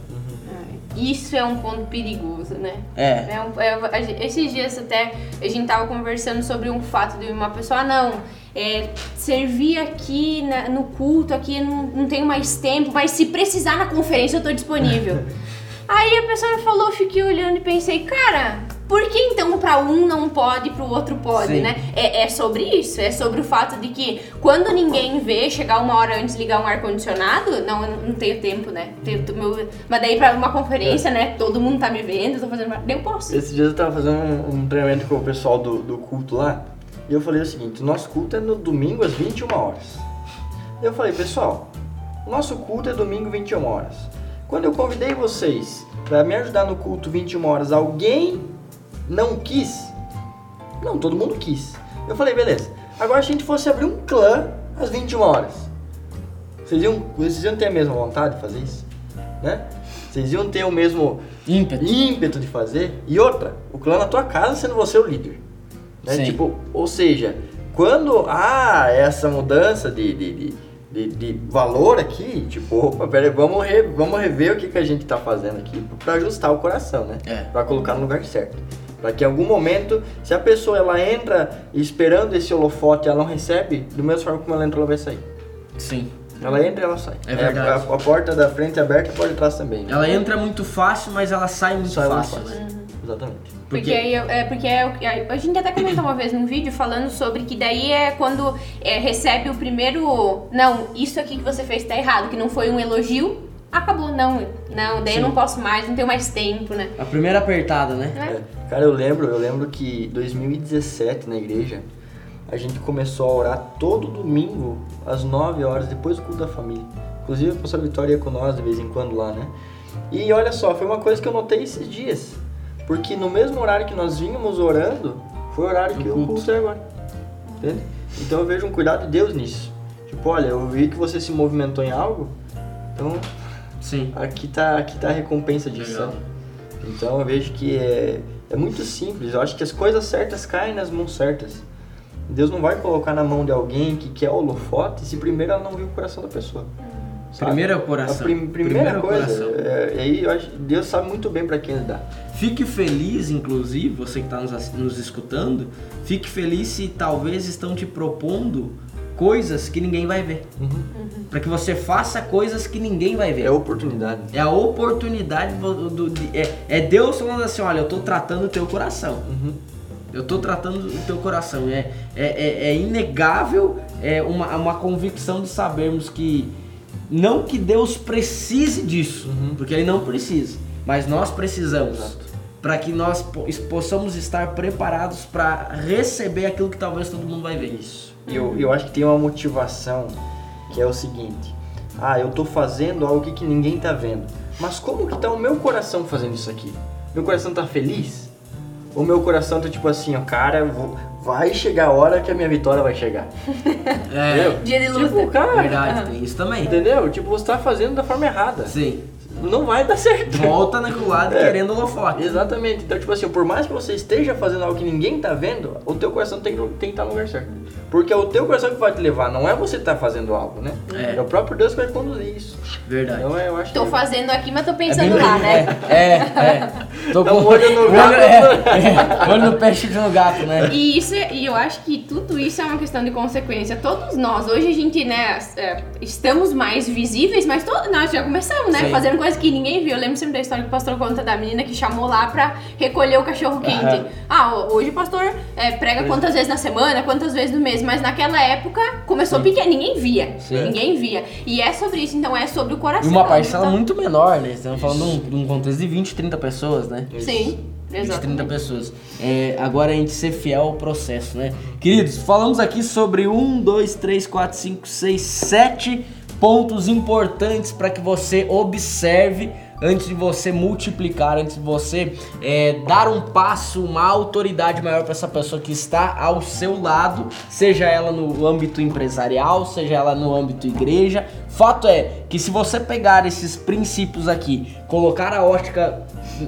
[0.96, 2.74] Isso é um ponto perigoso, né?
[2.96, 3.26] É.
[3.30, 7.50] É um- é, esses dias até a gente tava conversando sobre um fato de uma
[7.50, 8.14] pessoa, ah, não,
[8.54, 13.76] é, servir aqui na- no culto, aqui não, não tenho mais tempo, mas se precisar
[13.78, 15.24] na conferência eu tô disponível.
[15.86, 18.58] Aí a pessoa me falou, fiquei olhando e pensei, cara,
[18.88, 21.60] por que então pra um não pode e pro outro pode, Sim.
[21.60, 21.76] né?
[21.94, 25.94] É, é sobre isso, é sobre o fato de que quando ninguém vê, chegar uma
[25.96, 28.94] hora antes ligar um ar-condicionado, não, eu não tenho tempo, né?
[29.04, 31.34] Tenho- meu- mas daí pra uma conferência, né?
[31.36, 32.74] Todo mundo tá me vendo, eu tô fazendo.
[32.88, 33.36] Eu posso.
[33.36, 36.64] Esses dias eu tava fazendo um, um treinamento com o pessoal do, do culto lá,
[37.08, 39.98] e eu falei o seguinte, o nosso culto é no domingo às 21 horas.
[40.82, 41.68] Eu falei, pessoal,
[42.26, 43.94] o nosso culto é domingo 21 horas.
[44.46, 48.40] Quando eu convidei vocês para me ajudar no culto 21 horas, alguém
[49.08, 49.84] não quis?
[50.82, 51.74] Não, todo mundo quis.
[52.08, 52.70] Eu falei, beleza.
[53.00, 54.48] Agora se a gente fosse abrir um clã
[54.78, 55.52] às 21 horas,
[56.64, 58.84] vocês iam, vocês iam ter a mesma vontade de fazer isso?
[59.42, 59.64] Né?
[60.10, 61.84] Vocês iam ter o mesmo Ímpeto.
[61.84, 63.02] ímpeto de fazer.
[63.06, 65.40] E outra, o clã na tua casa sendo você o líder.
[66.04, 66.14] Né?
[66.14, 66.24] Sim.
[66.24, 67.36] Tipo, ou seja,
[67.74, 70.54] quando há essa mudança de, de, de,
[70.90, 74.84] de- de valor aqui, tipo, opa, peraí, vamos, re- vamos rever o que, que a
[74.84, 77.18] gente tá fazendo aqui pra ajustar o coração, né?
[77.26, 77.42] É.
[77.44, 78.56] Pra colocar no lugar certo.
[79.00, 83.18] Pra que em algum momento, se a pessoa ela entra esperando esse holofote e ela
[83.18, 85.18] não recebe, do mesmo forma como ela entra, ela vai sair.
[85.76, 86.10] Sim.
[86.42, 87.14] Ela entra e ela sai.
[87.26, 87.68] É verdade.
[87.88, 89.84] a, a porta da frente é aberta e a porta de trás também.
[89.84, 89.92] né?
[89.92, 92.60] Ela entra muito fácil, mas ela sai muito Sai muito fácil, fácil.
[92.60, 92.68] né?
[93.04, 93.38] Exatamente.
[93.68, 96.46] Porque, Porque- aí é, porque é, o que- a gente até comentou uma vez num
[96.46, 100.46] vídeo falando sobre que daí é quando é, recebe o primeiro.
[100.52, 104.46] Não, isso aqui que você fez tá errado, que não foi um elogio, acabou, não.
[104.70, 105.20] Não, daí Sim.
[105.20, 106.90] eu não posso mais, não tenho mais tempo, né?
[106.98, 108.12] A primeira apertada, né?
[108.14, 108.42] Né?
[108.66, 108.68] É.
[108.70, 111.82] Cara, eu lembro, eu lembro que em 2017 na igreja,
[112.50, 116.84] a gente começou a orar todo domingo às 9 horas depois do culto da família.
[117.22, 119.46] Inclusive a pastora Vitória ia com nós de vez em quando lá, né?
[120.10, 122.34] E olha só, foi uma coisa que eu notei esses dias.
[122.86, 125.20] Porque no mesmo horário que nós vínhamos orando,
[125.54, 126.32] foi o horário Do que o culto.
[126.34, 126.88] culto é agora.
[127.58, 127.82] Entende?
[128.20, 129.72] Então eu vejo um cuidado de Deus nisso.
[130.06, 132.28] Tipo, olha, eu vi que você se movimentou em algo,
[132.94, 133.12] então
[133.80, 134.12] Sim.
[134.16, 136.10] aqui tá, aqui tá a recompensa disso, Legal.
[136.12, 136.22] sabe?
[136.88, 138.20] Então eu vejo que é,
[138.50, 139.34] é muito simples.
[139.34, 141.62] Eu acho que as coisas certas caem nas mãos certas.
[142.28, 145.72] Deus não vai colocar na mão de alguém que quer holofote se primeiro ela não
[145.72, 146.66] viu o coração da pessoa.
[147.32, 147.46] sabe?
[147.52, 148.16] Primeiro é o coração.
[148.16, 149.44] A prim- primeira é coisa.
[149.56, 152.00] É, e aí eu acho Deus sabe muito bem para quem ele dá.
[152.34, 155.68] Fique feliz, inclusive, você que está nos, nos escutando,
[156.04, 158.72] fique feliz se talvez estão te propondo
[159.18, 160.46] coisas que ninguém vai ver.
[160.60, 161.24] Uhum.
[161.28, 163.42] Para que você faça coisas que ninguém vai ver.
[163.42, 164.20] É oportunidade.
[164.32, 168.44] É a oportunidade do, do- de- é, é Deus falando assim, olha, eu tô tratando
[168.44, 169.22] o teu coração.
[169.28, 169.52] Uhum.
[170.12, 171.68] Eu tô tratando o teu coração.
[171.68, 176.48] É, é, é, é inegável é uma, uma convicção de sabermos que
[177.10, 179.54] não que Deus precise disso, Uhum.
[179.56, 180.56] porque Ele não precisa,
[180.86, 182.16] mas nós precisamos
[182.62, 187.56] para que nós po- possamos estar preparados para receber aquilo que talvez todo mundo vai
[187.56, 187.74] ver.
[187.80, 188.14] Isso.
[188.28, 190.06] E eu, eu acho que tem uma motivação
[190.72, 191.54] que é o seguinte:
[192.00, 194.24] ah, eu tô fazendo algo que, ninguém tá vendo.
[194.60, 196.72] Mas como que tá o meu coração fazendo isso aqui?
[197.14, 198.28] Meu coração tá feliz?
[198.94, 202.34] Ou meu coração tá tipo assim, ó, cara, vou- vai chegar a hora que a
[202.34, 203.28] minha vitória vai chegar.
[204.12, 204.58] É, Entendeu?
[204.64, 205.08] Dia de luta.
[205.20, 206.64] Tipo, cara, verdade, tem isso também.
[206.64, 207.08] entendeu?
[207.10, 208.66] Tipo, você tá fazendo da forma errada.
[208.66, 209.04] Sim.
[209.42, 210.36] Não vai dar certo.
[210.38, 211.44] Volta naquele lado É.
[211.44, 212.22] querendo holofote.
[212.24, 212.84] Exatamente.
[212.84, 215.94] Então, tipo assim, por mais que você esteja fazendo algo que ninguém tá vendo, o
[215.94, 217.48] teu coração tem que, tem que estar no lugar certo.
[217.90, 220.60] Porque é o teu coração que vai te levar, não é você estar fazendo algo,
[220.60, 220.72] né?
[220.94, 221.18] É.
[221.20, 222.58] o próprio Deus que vai conduzir isso.
[222.86, 223.22] Verdade.
[223.22, 223.90] Então, eu acho Tô que...
[223.90, 225.66] fazendo aqui, mas tô É pensando bem- lá, né?
[225.88, 226.14] É, é.
[227.06, 227.12] é.
[227.12, 228.12] Tô um olho no olho- gato.
[228.14, 230.68] é, é, olho no peixe e no gato, né?
[230.72, 233.76] E isso, é- e eu acho que tudo isso é uma questão de consequência.
[233.76, 238.72] Todos nós, hoje a gente, né, é, estamos mais visíveis, mas to- nós já começamos,
[238.72, 238.90] né, Sim.
[238.90, 239.94] fazendo coisas que ninguém viu.
[239.94, 242.56] Eu lembro sempre da história que o pastor conta da menina que chamou lá pra
[242.78, 243.84] recolher o cachorro quente.
[243.84, 244.06] Aham.
[244.28, 247.82] Ah, ho- hoje o pastor é, prega quantas vezes na semana, quantas vezes no mês,
[247.82, 250.36] mas naquela época começou pequeno, ninguém via.
[250.38, 250.64] Sim.
[250.64, 251.24] Ninguém via.
[251.46, 253.10] E é sobre isso, então é sobre o E coração.
[253.10, 254.50] uma parcela Então- muito menor, né?
[254.52, 257.06] Estamos falando de um, de um contexto de 20, 30 pessoas, né?
[257.18, 257.58] Sim,
[257.90, 258.20] 20, exato.
[258.20, 258.92] 30 pessoas.
[259.20, 261.52] É, agora a gente ser fiel ao processo, né?
[261.80, 266.04] Queridos, falamos aqui sobre um, dois, três, quatro, cinco, seis, sete
[266.40, 273.08] pontos importantes para que você observe antes de você multiplicar, antes de você é, dar
[273.08, 278.10] um passo, uma autoridade maior para essa pessoa que está ao seu lado, seja ela
[278.10, 281.26] no âmbito empresarial, seja ela no âmbito igreja.
[281.48, 286.02] Fato é que se você pegar esses princípios aqui, colocar a ótica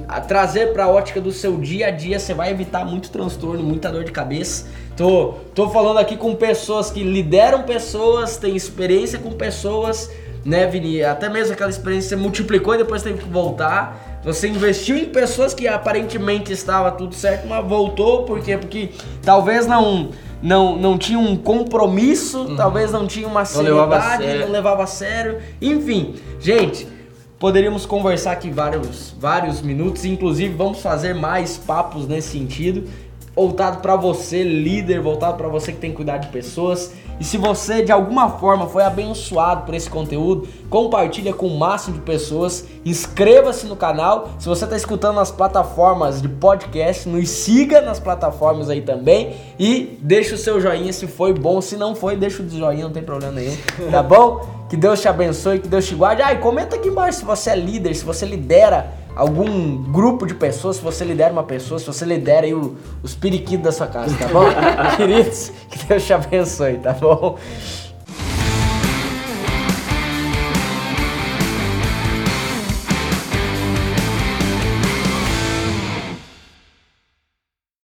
[0.07, 3.63] a trazer para a ótica do seu dia a dia, você vai evitar muito transtorno,
[3.63, 4.67] muita dor de cabeça.
[4.95, 10.11] Tô, tô falando aqui com pessoas que lideram pessoas, têm experiência com pessoas,
[10.45, 11.03] né, Vini?
[11.03, 14.21] Até mesmo aquela experiência você multiplicou e depois teve que voltar.
[14.23, 18.57] Você investiu em pessoas que aparentemente estava tudo certo, mas voltou, por quê?
[18.57, 18.89] Porque
[19.23, 20.09] talvez não
[20.41, 24.45] não, não tinha um compromisso, talvez não tinha uma Não seriedade, sério.
[24.45, 25.37] não levava a sério.
[25.61, 26.87] Enfim, gente,
[27.37, 32.87] poderíamos conversar aqui vários, vários minutos, inclusive vamos fazer mais papos nesse sentido,
[33.35, 36.91] voltado para você, líder, voltado para você que tem que cuidar de pessoas.
[37.19, 41.97] E se você de alguma forma foi abençoado por esse conteúdo, compartilha com o máximo
[41.97, 44.29] de pessoas, inscreva-se no canal.
[44.39, 49.99] Se você está escutando nas plataformas de podcast, nos siga nas plataformas aí também e
[50.01, 53.03] deixa o seu joinha se foi bom, se não foi, deixa o joinha, não tem
[53.03, 53.55] problema nenhum,
[53.91, 54.61] tá bom?
[54.67, 56.21] Que Deus te abençoe, que Deus te guarde.
[56.21, 60.33] Ah, e comenta aqui embaixo se você é líder, se você lidera algum grupo de
[60.33, 63.87] pessoas, se você lidera uma pessoa, se você lidera aí o- os periquitos da sua
[63.87, 64.45] casa, tá bom?
[64.97, 67.37] Queridos, que Deus te abençoe, tá bom?